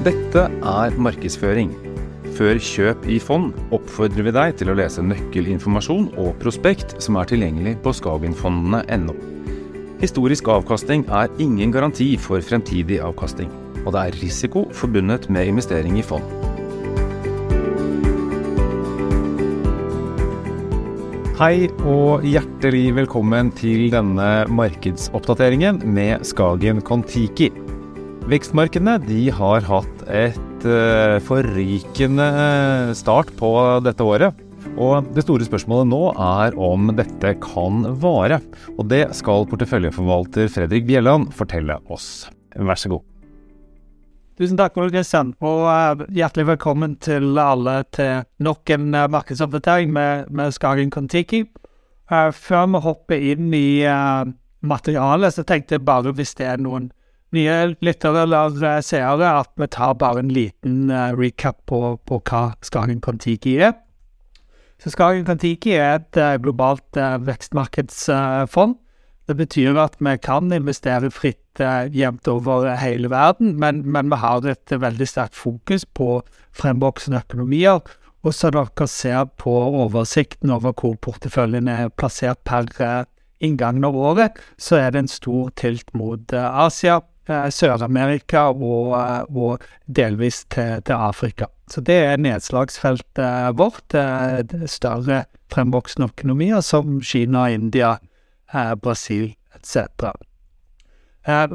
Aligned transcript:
Dette 0.00 0.46
er 0.48 0.94
markedsføring. 0.96 1.74
Før 2.32 2.56
kjøp 2.64 3.02
i 3.12 3.18
fond 3.20 3.50
oppfordrer 3.76 4.24
vi 4.24 4.32
deg 4.32 4.54
til 4.56 4.70
å 4.72 4.76
lese 4.78 5.04
nøkkelinformasjon 5.04 6.06
og 6.22 6.38
prospekt 6.40 6.94
som 7.04 7.18
er 7.20 7.28
tilgjengelig 7.28 7.74
på 7.84 7.92
skagenfondene.no. 7.98 9.12
Historisk 10.00 10.48
avkastning 10.48 11.04
er 11.12 11.28
ingen 11.36 11.76
garanti 11.76 12.14
for 12.16 12.40
fremtidig 12.40 13.02
avkastning, 13.04 13.52
og 13.84 13.92
det 13.92 14.06
er 14.06 14.18
risiko 14.22 14.64
forbundet 14.72 15.28
med 15.28 15.52
investering 15.52 16.00
i 16.00 16.06
fond. 16.08 16.24
Hei 21.36 21.68
og 21.84 22.24
hjertelig 22.24 22.86
velkommen 23.02 23.52
til 23.52 23.90
denne 23.92 24.30
markedsoppdateringen 24.48 25.84
med 25.84 26.24
Skagen 26.24 26.80
Kon-Tiki. 26.80 27.52
Vekstmarkedene 28.30 28.92
de 29.02 29.24
har 29.34 29.64
hatt 29.66 30.02
et 30.06 30.62
uh, 30.62 31.16
forrykende 31.26 32.26
start 32.94 33.32
på 33.40 33.48
dette 33.82 34.04
året. 34.06 34.36
Og 34.78 35.08
det 35.16 35.24
store 35.24 35.48
spørsmålet 35.48 35.88
nå 35.90 35.98
er 36.14 36.54
om 36.54 36.92
dette 36.94 37.32
kan 37.42 37.80
vare. 37.98 38.38
Og 38.76 38.86
det 38.92 39.00
skal 39.18 39.48
porteføljeforvalter 39.50 40.46
Fredrik 40.52 40.86
Bjelland 40.86 41.32
fortelle 41.34 41.80
oss. 41.90 42.28
Vær 42.54 42.78
så 42.78 42.92
god. 42.92 43.02
Tusen 44.38 44.60
takk, 44.60 44.78
Ole 44.78 44.94
Kristian, 44.94 45.34
og 45.42 45.64
uh, 45.66 46.06
hjertelig 46.14 46.52
velkommen 46.52 46.94
til 47.02 47.34
alle 47.34 47.80
til 47.90 48.22
nok 48.46 48.76
en 48.76 48.94
markedsoppdatering 48.94 49.90
med, 49.96 50.30
med 50.30 50.54
Skagen 50.54 50.94
Kon-Tiki. 50.94 51.48
Før 52.06 52.70
vi 52.70 52.86
hopper 52.86 53.28
inn 53.32 53.50
i 53.54 53.82
materialet, 54.66 55.34
så 55.34 55.42
tenkte 55.46 55.80
jeg 55.80 55.86
bare 55.86 56.14
hvis 56.14 56.38
det 56.38 56.46
er 56.46 56.62
noen 56.62 56.92
nye 57.36 57.76
lyttere 57.84 58.24
eller 58.24 58.82
seere 58.84 59.30
at 59.40 59.52
vi 59.60 59.68
tar 59.70 59.94
bare 60.00 60.22
en 60.22 60.32
liten 60.34 60.90
uh, 60.90 61.10
recap 61.16 61.60
på, 61.70 61.96
på, 62.06 62.20
hva 62.26 62.50
Skagen 62.66 63.02
Kon-Tiki 63.04 63.56
er. 63.62 63.76
Så 64.80 64.92
Skagen 64.94 65.26
Kon-Tiki 65.28 65.76
er 65.76 66.00
et 66.00 66.20
uh, 66.20 66.34
globalt 66.42 66.98
uh, 66.98 67.18
vekstmarkedsfond. 67.26 68.78
det 69.30 69.36
betyr 69.38 69.76
at 69.78 69.94
vi 70.02 70.16
kan 70.18 70.50
investere 70.50 71.10
fritt 71.10 71.60
jevnt 71.94 72.26
over 72.26 72.64
hele 72.80 73.10
verden, 73.10 73.52
men, 73.60 73.82
men, 73.84 74.08
vi 74.10 74.16
har 74.16 74.46
et 74.48 74.72
veldig 74.72 75.06
sterkt 75.06 75.36
fokus 75.36 75.84
på 75.84 76.22
fremvoksende 76.56 77.20
økonomier. 77.20 77.78
Og 78.24 78.34
så 78.34 78.50
dere 78.50 78.86
ser 78.88 79.28
på 79.38 79.52
oversikten 79.52 80.50
over 80.50 80.72
hvor 80.72 80.96
porteføljen 80.98 81.68
er 81.68 81.92
plassert 81.94 82.42
per 82.44 83.06
inngangen 83.40 83.86
av 83.86 83.94
året, 83.94 84.40
så 84.58 84.80
er 84.80 84.90
det 84.90 85.04
en 85.04 85.12
stor 85.12 85.52
tilt 85.54 85.94
mot 85.94 86.34
Asia, 86.34 86.98
Eh, 87.19 87.19
Sør-Amerika 87.30 88.48
og, 88.50 88.94
eh, 88.98 89.36
og, 89.36 89.66
delvis 89.86 90.44
til, 90.50 90.82
til, 90.86 90.94
Afrika. 90.94 91.50
Så 91.70 91.80
det 91.80 91.98
er 92.06 92.16
nedslagsfeltet 92.22 93.58
vårt. 93.58 93.94
Større 94.66 95.24
fremvoksende 95.50 96.10
økonomier 96.10 96.60
som 96.60 97.00
Kina, 97.02 97.48
India, 97.50 97.98
eh, 98.54 98.74
Brasil 98.74 99.32
etc. 99.54 100.10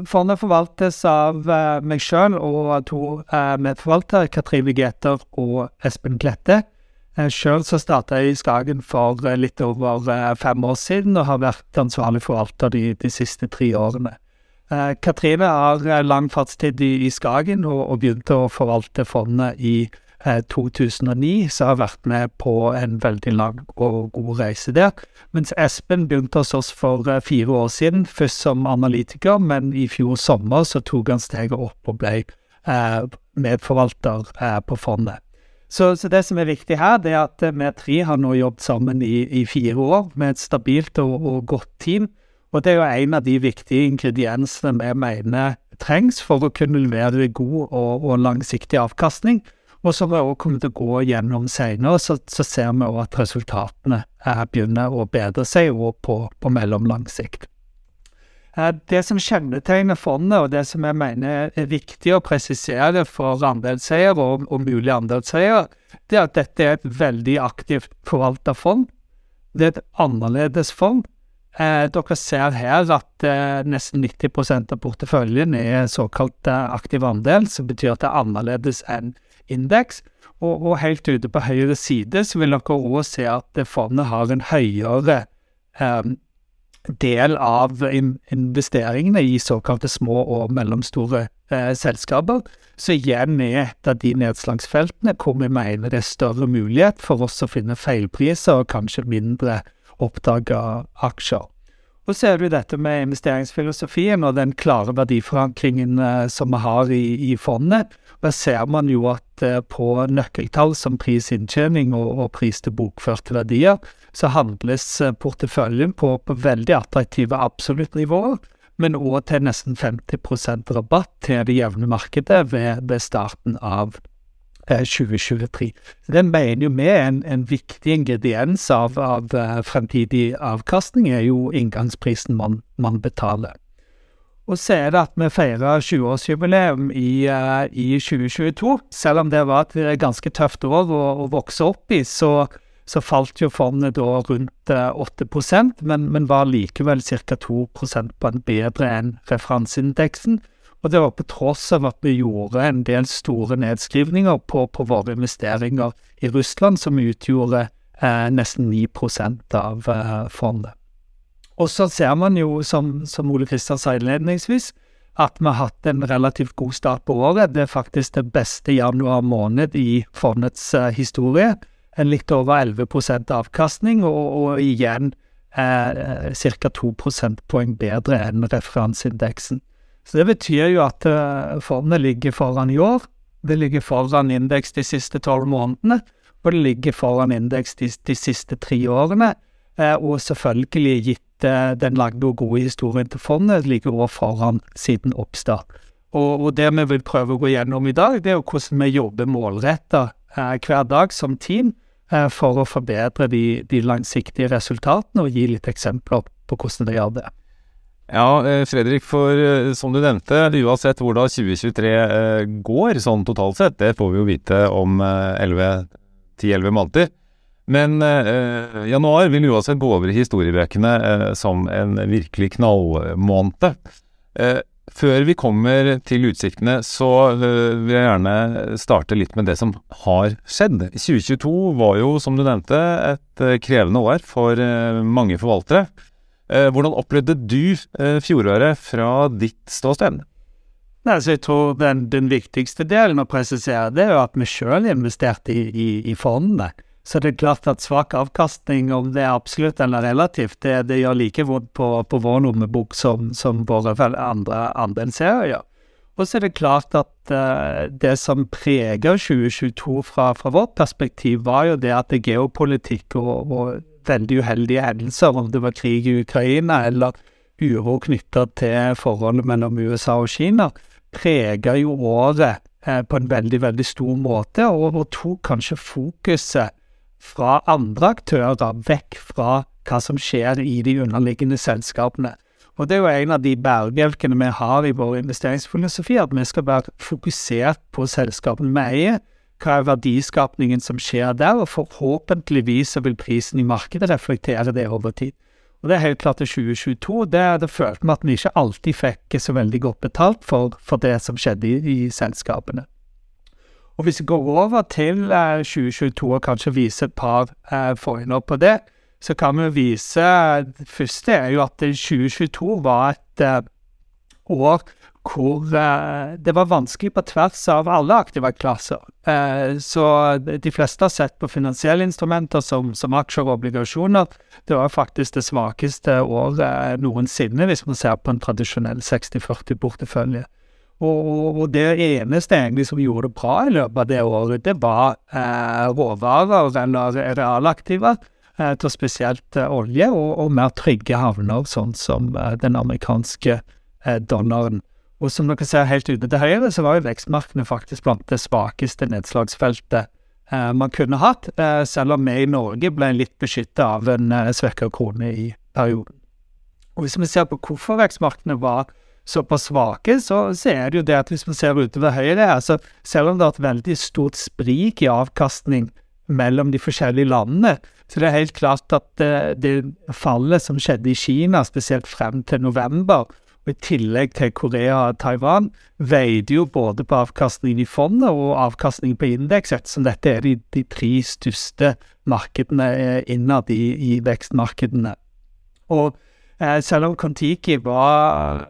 Fondet 0.06 0.38
forvaltes 0.38 1.00
av 1.10 1.42
meg 1.82 2.00
sjøl 2.00 2.36
og 2.38 2.86
to 2.86 3.00
medforvaltere, 3.58 4.30
Katrine 4.30 4.72
Geter 4.72 5.18
og 5.36 5.72
Espen 5.84 6.20
Klette. 6.22 6.62
Sjøl 7.16 7.64
så 7.64 7.78
starta 7.82 8.20
jeg 8.20 8.34
i 8.34 8.38
Skagen 8.38 8.82
for 8.84 9.18
litt 9.40 9.60
over 9.64 10.06
fem 10.38 10.64
år 10.64 10.78
siden, 10.78 11.16
og 11.16 11.26
har 11.26 11.42
vært 11.42 11.80
ansvarlig 11.82 12.22
forvalter 12.22 12.70
de, 12.72 12.92
de 12.94 13.10
siste 13.10 13.48
tre 13.48 13.72
årene. 13.74 14.14
Eh, 14.72 14.94
Katrine 15.02 15.44
har 15.44 15.86
eh, 15.86 16.02
lang 16.02 16.26
fartstid 16.32 16.80
i, 16.80 17.10
Skagen 17.10 17.64
og, 17.64 18.00
begynte 18.02 18.34
å 18.34 18.48
forvalte 18.50 19.04
fondet 19.06 19.60
i 19.62 19.76
eh, 20.24 20.40
2009, 20.50 21.46
så 21.54 21.68
har 21.70 21.78
vært 21.78 22.08
med 22.10 22.34
på 22.42 22.72
en 22.74 22.96
veldig 23.02 23.34
lang 23.36 23.60
og 23.76 24.10
god 24.16 24.32
reise 24.40 24.74
der. 24.74 24.90
Mens 25.30 25.54
Espen 25.56 26.08
begynte 26.10 26.42
hos 26.42 26.54
oss 26.58 26.72
for 26.74 27.06
eh, 27.06 27.22
fire 27.22 27.60
år 27.62 27.70
siden, 27.70 28.08
først 28.10 28.42
som 28.48 28.66
analytiker, 28.66 29.38
men 29.38 29.70
i 29.70 29.86
fjor 29.86 30.18
sommer 30.18 30.66
så 30.66 30.82
tok 30.82 31.14
han 31.14 31.22
steget 31.22 31.54
opp 31.54 31.86
og 31.86 32.02
ble 32.02 32.24
eh, 32.26 33.00
medforvalter 33.38 34.26
eh, 34.40 34.58
på 34.66 34.82
fondet. 34.82 35.22
Så, 35.70 35.94
så, 35.98 36.10
det 36.10 36.24
som 36.26 36.38
er 36.38 36.50
viktig 36.50 36.78
her, 36.78 36.98
det 37.02 37.14
er 37.14 37.24
at 37.24 37.42
vi 37.42 37.70
tre 37.78 38.02
har 38.06 38.18
nå 38.18 38.34
jobbet 38.38 38.62
sammen 38.62 39.02
i, 39.02 39.26
i 39.30 39.46
fire 39.46 39.78
år 39.78 40.12
med 40.14 40.34
et 40.34 40.42
stabilt 40.42 40.98
og, 41.02 41.22
og 41.22 41.46
godt 41.54 41.70
team 41.82 42.10
og 42.56 42.64
det 42.64 42.72
er 42.72 42.78
jo 42.78 42.86
en 42.88 43.16
av 43.18 43.24
de 43.26 43.36
viktige 43.42 43.90
ingrediensene 43.90 44.72
vi 44.80 44.92
mener 44.96 45.58
trengs 45.82 46.22
for 46.24 46.40
å 46.40 46.52
kunne 46.56 46.80
levere 46.86 47.28
god 47.28 47.66
og, 47.66 48.06
og 48.06 48.22
langsiktig 48.24 48.78
avkastning. 48.80 49.42
Og 49.84 49.94
som 49.94 50.10
vi 50.10 50.18
også 50.18 50.38
kommer 50.40 50.62
til 50.62 50.72
å 50.72 50.78
gå 50.80 51.02
gjennom 51.10 51.50
senere, 51.52 52.00
så, 52.02 52.16
så 52.32 52.46
ser 52.46 52.72
vi 52.72 52.86
også 52.86 53.04
at 53.04 53.18
resultatene 53.20 54.00
begynner 54.50 54.94
å 54.94 55.04
bedre 55.06 55.44
seg 55.46 55.76
på, 56.02 56.16
på 56.32 56.50
mellomlang 56.50 57.04
sikt. 57.12 57.46
Eh, 58.56 58.72
det 58.88 59.02
som 59.04 59.20
kjennetegner 59.20 59.98
fondet, 60.00 60.38
og 60.40 60.50
det 60.54 60.64
som 60.66 60.86
jeg 60.88 60.96
mener 60.96 61.52
er 61.52 61.68
viktig 61.70 62.16
å 62.16 62.22
presisere 62.24 63.04
for 63.06 63.44
andelseiere 63.44 64.16
og, 64.16 64.48
og 64.48 64.64
mulige 64.64 64.96
andelseiere, 64.96 65.66
det 66.08 66.18
er 66.18 66.24
at 66.24 66.38
dette 66.40 66.64
er 66.64 66.78
et 66.78 66.88
veldig 67.04 67.36
aktivt 67.44 67.92
forvalta 68.08 68.56
fond. 68.56 68.88
Det 69.52 69.68
er 69.68 69.76
et 69.76 69.84
annerledes 70.02 70.72
fond 70.74 71.04
Eh, 71.56 71.86
dere 71.88 72.16
ser 72.20 72.52
her 72.52 72.90
at 72.92 73.24
eh, 73.24 73.62
nesten 73.64 74.02
90% 74.04 74.74
av 74.74 74.80
porteføljen 74.82 75.54
er 75.56 75.86
såkalt 75.88 76.50
eh, 76.52 76.74
aktiv 76.76 77.04
andel, 77.06 77.48
som 77.48 77.68
betyr 77.70 77.94
at 77.94 78.02
det 78.04 78.10
er 78.10 78.20
annerledes 78.20 78.82
enn 78.92 79.14
indeks. 79.48 80.02
Og, 80.42 80.60
og, 80.60 80.74
helt 80.82 81.08
ute 81.08 81.30
på 81.32 81.40
høyre 81.46 81.76
side 81.80 82.26
så 82.28 82.42
vil 82.42 82.52
dere 82.52 82.76
òg 82.76 83.00
se 83.08 83.24
at 83.30 83.62
fondet 83.64 84.10
har 84.10 84.32
en 84.32 84.44
høyere 84.50 85.22
eh, 85.80 86.12
del 87.02 87.38
av 87.40 87.80
investeringene 87.82 89.22
i 89.24 89.38
såkalte 89.42 89.88
små 89.88 90.20
og 90.36 90.52
mellomstore 90.54 91.26
eh, 91.50 91.72
selskaper. 91.72 92.44
Så 92.76 92.98
igjen 92.98 93.40
er 93.40 93.62
et 93.62 93.88
av 93.88 93.96
de 94.02 94.12
nedslagsfeltene 94.20 95.16
hvor 95.22 95.38
vi 95.40 95.48
mener 95.48 95.88
det 95.88 96.02
er 96.02 96.10
større 96.10 96.48
mulighet 96.50 97.00
for 97.02 97.24
oss 97.24 97.40
å 97.42 97.48
finne 97.48 97.78
feilpriser 97.78 98.60
og 98.60 98.70
kanskje 98.74 99.06
mindre 99.08 99.62
oppdaga 100.02 100.86
aksjer. 101.06 101.46
Og 102.06 102.14
så 102.14 102.28
er 102.28 102.38
det 102.38 102.46
jo 102.46 102.54
dette 102.54 102.76
med 102.78 103.08
investeringsfilosofien 103.08 104.22
og 104.26 104.36
den 104.38 104.52
klare 104.54 104.94
verdiforankringen 104.94 105.98
eh, 105.98 106.26
som 106.30 106.52
vi 106.54 106.60
har 106.62 106.92
i, 106.94 107.02
i 107.32 107.36
fondet. 107.36 107.96
Der 108.22 108.34
ser 108.34 108.66
man 108.70 108.90
jo 108.90 109.08
at 109.10 109.42
eh, 109.42 109.58
på 109.58 110.06
nøkkeltall 110.06 110.76
som 110.78 111.00
prisinntjening 111.02 111.96
og, 111.98 112.12
og 112.14 112.30
pris 112.38 112.62
til 112.62 112.76
bokførte 112.78 113.34
verdier, 113.34 113.82
så 114.14 114.30
handles 114.36 114.86
eh, 115.02 115.16
porteføljen 115.18 115.96
på, 115.98 116.14
på 116.22 116.38
veldig 116.46 116.78
attraktive 116.78 117.42
absoluttnivåer, 117.42 118.38
men 118.78 118.98
òg 118.98 119.24
til 119.26 119.42
nesten 119.48 119.74
50% 119.74 120.70
rabatt 120.78 121.10
til 121.26 121.42
det 121.48 121.58
jevne 121.58 121.90
markedet 121.90 122.44
ved, 122.52 122.86
ved 122.86 123.02
starten 123.02 123.58
av 123.58 123.98
2023. 124.74 125.72
Så 126.06 126.12
Det 126.12 126.24
mener 126.24 126.64
jo 126.64 126.70
vi 126.70 126.88
er 126.88 127.08
en, 127.08 127.22
en 127.26 127.44
viktig 127.50 127.92
ingrediens 127.92 128.70
av, 128.70 128.98
av 128.98 129.30
uh, 129.34 129.62
fremtidig 129.62 130.34
avkastning, 130.40 131.08
er 131.08 131.20
jo 131.20 131.50
inngangsprisen 131.50 132.36
man, 132.36 132.62
man, 132.78 133.00
betaler. 133.00 133.54
Og 134.46 134.58
så 134.58 134.74
er 134.74 134.90
det 134.90 135.00
at 135.00 135.12
vi 135.18 135.30
feirer 135.30 135.80
20-årsjubileum 135.80 136.90
i, 136.94 137.26
uh, 137.28 137.66
i, 137.72 137.98
2022. 137.98 138.78
Selv 138.90 139.18
om 139.24 139.30
det 139.30 139.46
var 139.46 139.66
et 139.74 139.98
ganske 140.00 140.30
tøft 140.30 140.64
år 140.64 140.90
å, 140.90 141.02
å 141.24 141.30
vokse 141.30 141.64
opp 141.64 141.90
i, 141.90 142.02
så, 142.04 142.46
så, 142.86 143.00
falt 143.02 143.40
jo 143.42 143.50
fondet 143.50 143.96
da 143.96 144.20
rundt 144.28 144.70
uh, 144.70 144.90
8% 144.94 145.82
men, 145.82 146.10
men 146.12 146.28
var 146.30 146.46
likevel 146.46 147.02
ca. 147.02 147.36
2 147.36 147.66
prosentpoeng 147.74 148.42
bedre 148.46 148.90
enn 148.98 149.16
referanseindeksen. 149.30 150.40
Og 150.84 150.92
det 150.92 151.00
var 151.00 151.14
på 151.16 151.24
tross 151.30 151.72
av 151.72 151.86
at 151.88 151.98
vi 152.04 152.18
gjorde 152.18 152.62
en 152.62 152.82
del 152.86 153.06
store 153.08 153.56
nedskrivninger 153.58 154.38
på, 154.46 154.66
på 154.66 154.86
våre 154.86 155.16
investeringer 155.16 155.94
i 156.20 156.30
Russland, 156.30 156.78
som 156.78 156.98
utgjorde 156.98 157.68
eh, 158.00 158.26
nesten 158.30 158.70
9 158.70 158.88
av 159.54 159.88
eh, 159.88 160.28
fondet. 160.28 160.74
Og 161.56 161.70
så 161.72 161.88
ser 161.88 162.14
man 162.14 162.36
jo, 162.36 162.62
som, 162.62 163.06
som 163.06 163.30
Ole 163.32 163.46
Kristian 163.48 163.80
sa 163.80 163.96
innledningsvis, 163.96 164.72
at 165.16 165.38
vi 165.40 165.48
har 165.48 165.56
hatt 165.56 165.86
en 165.86 166.04
relativt 166.04 166.56
god 166.56 166.74
start 166.74 167.04
på 167.08 167.14
året. 167.14 167.54
Det 167.54 167.62
er 167.64 167.72
faktisk 167.72 168.14
det 168.14 168.32
beste 168.32 168.72
januar 168.76 169.22
måned 169.24 169.74
i 169.74 170.04
fondets 170.12 170.74
eh, 170.74 170.92
historie. 170.92 171.54
En 171.96 172.10
litt 172.10 172.32
over 172.32 172.60
11% 172.60 173.32
avkastning, 173.32 174.04
og, 174.04 174.36
og 174.36 174.60
igjen 174.60 175.14
eh, 175.56 176.34
ca. 176.36 176.68
2 176.68 176.92
prosentpoeng 177.00 177.78
bedre 177.80 178.20
enn 178.28 178.44
referanseindeksen. 178.52 179.62
Så 180.06 180.20
det 180.20 180.26
betyr 180.28 180.70
jo 180.70 180.84
at 180.84 181.06
uh, 181.08 181.56
fondet 181.64 182.00
ligger 182.04 182.34
foran 182.34 182.70
i 182.70 182.78
år. 182.78 183.04
Det 183.46 183.58
ligger 183.58 183.82
foran 183.82 184.30
indeks 184.30 184.72
de 184.76 184.84
siste 184.86 185.18
tolv 185.22 185.48
månedene, 185.50 186.00
og 186.44 186.52
det 186.52 186.62
ligger 186.62 186.94
foran 186.94 187.34
indeks 187.34 187.74
de, 187.80 187.90
de 188.06 188.14
siste 188.14 188.58
tre 188.62 188.78
årene. 188.90 189.32
Uh, 189.80 189.96
og 189.98 190.20
selvfølgelig, 190.22 191.02
gitt 191.10 191.48
uh, 191.48 191.74
den 191.78 191.98
lange 191.98 192.22
og 192.26 192.38
gode 192.38 192.62
historien 192.68 193.10
til 193.10 193.20
fondet, 193.20 193.66
ligger 193.66 193.94
også 193.94 194.14
foran 194.20 194.62
siden 194.78 195.14
oppstart. 195.18 195.82
Og, 196.16 196.46
og, 196.46 196.52
det 196.56 196.68
vi 196.76 196.84
vil 196.92 197.02
prøve 197.06 197.34
å 197.34 197.40
gå 197.40 197.50
gjennom 197.52 197.88
i 197.88 197.96
dag, 197.96 198.20
det 198.22 198.32
er 198.32 198.38
jo 198.38 198.46
hvordan 198.46 198.84
vi 198.84 198.92
jobber 198.94 199.28
målretta 199.28 200.02
eh, 200.36 200.54
hver 200.64 200.86
dag 200.88 201.12
som 201.12 201.36
team 201.36 201.74
eh, 202.12 202.28
for 202.32 202.62
å 202.62 202.68
forbedre 202.68 203.28
de, 203.32 203.42
de, 203.68 203.82
langsiktige 203.84 204.50
resultatene, 204.52 205.26
og 205.26 205.36
gi 205.36 205.48
litt 205.50 205.68
eksempler 205.68 206.24
på 206.46 206.58
hvordan 206.62 206.88
de 206.88 206.96
gjør 206.96 207.12
det. 207.18 207.26
Ja, 208.06 208.46
eh, 208.46 208.64
Fredrik, 208.64 209.02
for 209.02 209.34
eh, 209.34 209.72
som 209.74 209.92
du 209.92 209.98
nevnte, 209.98 210.46
uansett 210.62 211.00
hvor 211.02 211.16
da 211.16 211.26
2023 211.26 211.94
eh, 211.94 212.42
går 212.62 213.00
sånn 213.02 213.24
totalt 213.26 213.58
sett, 213.58 213.78
det 213.82 213.96
får 213.98 214.12
vi 214.12 214.20
jo 214.20 214.26
vite 214.28 214.60
om 214.70 215.00
10-11 215.02 216.70
måneder. 216.70 217.10
Men 217.66 217.98
eh, 218.02 218.86
januar 218.86 219.28
vil 219.32 219.48
uansett 219.50 219.80
gå 219.82 219.90
over 219.96 220.12
i 220.12 220.14
historiebøkene 220.14 220.94
eh, 221.10 221.28
som 221.34 221.66
en 221.66 221.98
virkelig 222.06 222.52
knallmåned. 222.60 223.72
Eh, 224.38 224.60
før 224.96 225.26
vi 225.26 225.34
kommer 225.34 225.96
til 226.06 226.28
utsiktene, 226.30 226.78
så 226.86 227.34
vil 227.34 227.90
jeg 227.90 228.04
gjerne 228.06 228.36
starte 228.78 229.18
litt 229.18 229.34
med 229.36 229.50
det 229.50 229.56
som 229.58 229.74
har 230.06 230.38
skjedd. 230.46 230.92
2022 230.94 231.52
var 231.76 231.98
jo, 231.98 232.12
som 232.22 232.38
du 232.38 232.44
nevnte, 232.46 232.78
et 233.10 233.42
krevende 233.66 234.00
år 234.06 234.22
for 234.24 234.62
mange 235.02 235.36
forvaltere. 235.42 235.88
Hvordan 236.46 236.94
opplevde 236.94 237.34
du 237.34 237.74
fjoråret 238.22 238.78
fra 238.78 239.26
ditt 239.32 239.64
ståsted? 239.66 240.20
Nei, 241.06 241.20
så 241.22 241.36
jeg 241.36 241.44
tror 241.46 241.76
den, 241.78 242.08
den, 242.10 242.26
viktigste 242.30 242.82
delen 242.88 243.22
å 243.22 243.28
presisere, 243.30 243.92
det 243.94 244.08
er 244.08 244.16
jo 244.16 244.24
at 244.24 244.34
vi 244.34 244.48
sjøl 244.50 244.88
investerte 244.90 245.54
i, 245.54 245.68
i, 245.70 245.88
i 246.10 246.16
fondene. 246.18 246.72
Så 247.06 247.20
det 247.22 247.30
er 247.30 247.38
klart 247.38 247.68
at 247.70 247.84
svak 247.84 248.16
avkastning, 248.18 248.90
om 248.90 249.12
det 249.14 249.22
er 249.22 249.36
absolutt 249.36 249.78
eller 249.78 250.02
relativt, 250.02 250.58
det, 250.66 250.88
det 250.90 250.98
gjør 250.98 251.20
like 251.20 251.44
vondt 251.46 251.70
på, 251.78 251.90
på 252.10 252.18
vår 252.24 252.42
lommebok 252.48 252.98
som, 252.98 253.30
som 253.38 253.62
våre 253.68 253.94
andre 254.02 254.64
andelsserier 254.74 255.52
gjør. 255.52 255.66
Og 256.16 256.26
så 256.26 256.38
er 256.38 256.46
det 256.46 256.56
klart 256.58 256.96
at 256.98 257.30
uh, 257.30 257.86
det 257.92 258.16
som 258.18 258.48
preger 258.50 259.20
2022 259.20 260.00
fra, 260.08 260.32
fra, 260.34 260.50
vårt 260.50 260.74
perspektiv, 260.74 261.44
var 261.46 261.68
jo 261.70 261.76
det 261.78 261.92
at 261.94 262.10
det 262.10 262.24
geopolitikk 262.26 263.14
og, 263.20 263.52
og 263.52 263.76
veldig 264.08 264.40
uheldige 264.42 264.84
hendelser, 264.84 265.36
om 265.36 265.50
det 265.52 265.62
var 265.62 265.74
krig 265.76 266.06
i 266.06 266.20
Ukraina 266.20 266.84
eller 266.86 267.16
uro 267.62 267.98
knytta 268.04 268.46
til 268.58 268.96
forholdet 268.98 269.48
mellom 269.48 269.78
USA 269.78 270.18
og 270.20 270.28
Kina, 270.28 270.70
preger 271.16 271.78
jo 271.80 271.94
året 271.96 272.60
eh, 272.86 273.02
på 273.02 273.16
en 273.16 273.30
veldig, 273.30 273.60
veldig 273.62 273.86
stor 273.86 274.16
måte, 274.20 274.66
og, 274.68 274.94
og 274.94 275.08
tok 275.14 275.40
kanskje 275.48 275.78
fokuset 275.80 276.74
fra 277.22 277.60
andre 277.66 278.12
aktører, 278.16 278.82
vekk 278.86 279.16
fra 279.32 279.62
hva 279.86 280.00
som 280.02 280.18
skjer 280.20 280.60
i 280.62 280.80
de 280.84 280.98
underliggende 281.04 281.58
selskapene. 281.58 282.34
Og 282.76 282.88
Det 282.88 282.96
er 282.96 283.00
jo 283.00 283.08
en 283.08 283.32
av 283.32 283.40
de 283.40 283.54
bærebjelkene 283.56 284.36
vi 284.36 284.50
har 284.52 284.84
i 284.84 284.92
vår 284.92 285.16
investeringsfilosofi, 285.22 286.18
at 286.20 286.34
vi 286.36 286.44
skal 286.44 286.66
være 286.66 286.92
fokusert 287.00 287.80
på 287.92 288.04
selskapene 288.06 288.74
vi 288.74 288.98
eier. 288.98 289.22
Hva 289.62 289.78
er 289.78 289.86
verdiskapningen 289.88 290.80
som 290.80 290.98
skjer 291.00 291.32
der, 291.32 291.62
og 291.62 291.68
forhåpentligvis 291.72 292.96
så 292.96 293.00
vil 293.00 293.16
prisen 293.16 293.60
i 293.60 293.66
markedet 293.66 294.10
reflektere 294.10 294.72
det 294.72 294.88
over 294.88 295.10
tid. 295.10 295.32
Og 295.82 295.88
Det 295.88 295.96
er 295.96 296.00
helt 296.00 296.18
klart 296.18 296.36
til 296.36 296.46
2022. 296.46 297.24
Det, 297.32 297.60
det 297.60 297.70
følte 297.70 298.02
vi 298.02 298.12
at 298.12 298.24
vi 298.24 298.32
ikke 298.32 298.56
alltid 298.56 298.94
fikk 298.94 299.36
så 299.38 299.52
veldig 299.52 299.80
godt 299.80 300.00
betalt 300.00 300.44
for, 300.44 300.76
for 300.80 300.96
det 300.96 301.20
som 301.22 301.36
skjedde 301.36 301.68
i, 301.68 301.76
i 301.92 302.10
selskapene. 302.10 302.84
Og 303.96 304.04
hvis 304.04 304.20
vi 304.20 304.26
går 304.26 304.48
over 304.64 304.82
til 304.82 305.30
eh, 305.32 305.62
2022 305.64 306.34
og 306.34 306.42
kanskje 306.42 306.74
viser 306.74 307.06
et 307.06 307.14
par 307.14 307.48
eh, 307.72 307.96
forhinder 307.96 308.40
på 308.40 308.56
det, 308.56 308.78
så 309.20 309.34
kan 309.34 309.56
vi 309.56 309.68
vise 309.74 310.20
Det 310.78 310.88
første 310.88 311.32
er 311.32 311.48
jo 311.48 311.62
at 311.62 311.78
2022 311.78 312.84
var 312.84 313.14
et 313.14 313.40
eh, 313.40 313.62
år 314.46 314.82
hvor 315.26 315.64
uh, 315.74 316.34
det 316.38 316.54
var 316.56 316.68
vanskelig 316.70 317.12
på 317.16 317.24
tvers 317.32 317.60
av 317.72 317.88
alle 317.90 318.18
aktive 318.22 318.52
klasser. 318.56 319.02
Uh, 319.26 319.78
så 319.82 320.04
de 320.38 320.72
fleste 320.72 321.04
har 321.04 321.12
sett 321.12 321.38
på 321.38 321.50
finansielle 321.50 322.06
instrumenter 322.06 322.62
som, 322.64 322.94
som 322.94 323.16
aksjer 323.18 323.46
og 323.46 323.58
obligasjoner. 323.58 324.26
Det 324.66 324.78
var 324.78 324.92
faktisk 324.92 325.36
det 325.36 325.46
svakeste 325.46 326.20
året 326.22 326.62
eh, 326.62 326.94
noensinne, 327.02 327.66
hvis 327.68 327.84
man 327.86 327.98
ser 327.98 328.16
på 328.18 328.32
en 328.32 328.40
tradisjonell 328.42 329.02
60-40-portefølje. 329.04 330.46
Og, 331.04 331.58
og, 331.60 331.66
det 331.74 331.98
eneste 332.00 332.56
egentlig 332.56 332.86
som 332.88 333.00
gjorde 333.00 333.28
det 333.28 333.36
bra 333.36 333.56
i 333.66 333.74
løpet 333.74 334.00
av 334.00 334.08
det 334.08 334.22
året, 334.24 334.64
det 334.64 334.78
var 334.80 335.18
uh, 335.34 335.92
råvarer 335.92 336.72
eller 336.80 337.20
realaktiver, 337.36 338.16
eh, 338.58 338.74
til 338.80 338.92
spesielt 338.92 339.56
eh, 339.56 339.72
olje, 339.72 340.08
og, 340.10 340.38
og, 340.38 340.52
mer 340.56 340.72
trygge 340.76 341.18
havner, 341.20 341.66
sånn 341.68 341.94
som 341.96 342.34
eh, 342.36 342.54
den 342.62 342.78
amerikanske 342.78 343.60
eh, 343.60 344.18
dollaren. 344.20 344.82
Og 345.20 345.32
som 345.32 345.48
dere 345.48 345.64
ser 345.64 345.88
helt 345.88 346.08
ute 346.10 346.28
til 346.28 346.42
høyre, 346.42 346.68
så 346.72 346.84
var 346.84 346.98
jo 346.98 347.06
vekstmarkedene 347.06 347.64
faktisk 347.68 348.04
blant 348.04 348.26
det 348.28 348.38
svakeste 348.42 349.08
nedslagsfeltet 349.08 350.10
eh, 350.52 350.72
man 350.76 350.92
kunne 350.92 351.20
hatt, 351.22 351.48
selv 351.88 352.18
om 352.18 352.28
vi 352.28 352.42
i 352.42 352.50
Norge 352.50 352.92
ble 352.92 353.14
litt 353.16 353.32
beskytta 353.40 353.94
av 353.96 354.10
en 354.12 354.32
eh, 354.34 354.52
svekka 354.56 354.90
krone 354.92 355.32
i 355.32 355.48
perioden. 355.76 356.18
Og 356.96 357.04
Hvis 357.04 357.18
vi 357.20 357.28
ser 357.28 357.48
på 357.48 357.58
hvorfor 357.60 358.00
vekstmarkedene 358.00 358.58
var 358.60 358.92
såpass 359.26 359.70
svake, 359.70 360.20
så, 360.20 360.54
så, 360.54 360.70
er 360.70 360.90
det 360.90 361.00
jo 361.00 361.06
det 361.08 361.16
at 361.18 361.32
hvis 361.32 361.46
man 361.48 361.56
ser 361.58 361.76
utover 361.76 362.14
høyre 362.14 362.46
her, 362.52 362.60
så 362.60 362.78
selv 363.04 363.32
om 363.32 363.38
det 363.38 363.48
har 363.48 363.56
et 363.56 363.64
veldig 363.64 363.96
stort 363.98 364.38
sprik 364.38 365.02
i 365.02 365.10
avkastning 365.10 365.90
mellom 366.26 366.70
de 366.72 366.80
forskjellige 366.82 367.30
landene, 367.30 367.76
så 368.06 368.20
det 368.20 368.28
er 368.28 368.36
helt 368.36 368.54
klart 368.54 368.92
at 368.94 369.06
det, 369.18 369.58
det 369.62 370.14
fallet 370.14 370.62
som 370.62 370.78
skjedde 370.78 371.10
i 371.10 371.18
Kina, 371.18 371.64
spesielt 371.66 372.06
frem 372.06 372.44
til 372.46 372.62
november, 372.62 373.26
og 373.66 373.72
i 373.72 373.78
tillegg 373.82 374.36
til 374.38 374.52
Korea 374.54 374.98
og 375.08 375.18
Taiwan, 375.18 375.72
veide 375.98 376.54
jo 376.54 376.66
både 376.70 377.04
på 377.04 377.18
avkastningen 377.26 377.82
i 377.82 377.88
fondet 377.88 378.30
og 378.30 378.54
avkastningen 378.62 379.18
på 379.18 379.32
indeks, 379.34 379.74
ettersom 379.74 380.06
dette 380.06 380.36
er 380.36 380.44
de, 380.44 380.54
de 380.74 380.84
tre 380.86 381.10
største 381.26 381.96
markedene 382.30 382.86
eh, 382.94 383.18
innad 383.34 383.70
i, 383.74 383.96
i 383.98 384.20
vekstmarkedene. 384.22 385.16
Og 385.90 386.14
eh, 386.62 386.78
selv 386.80 387.10
om 387.10 387.18
Kon-Tiki 387.18 387.80
var 387.82 388.66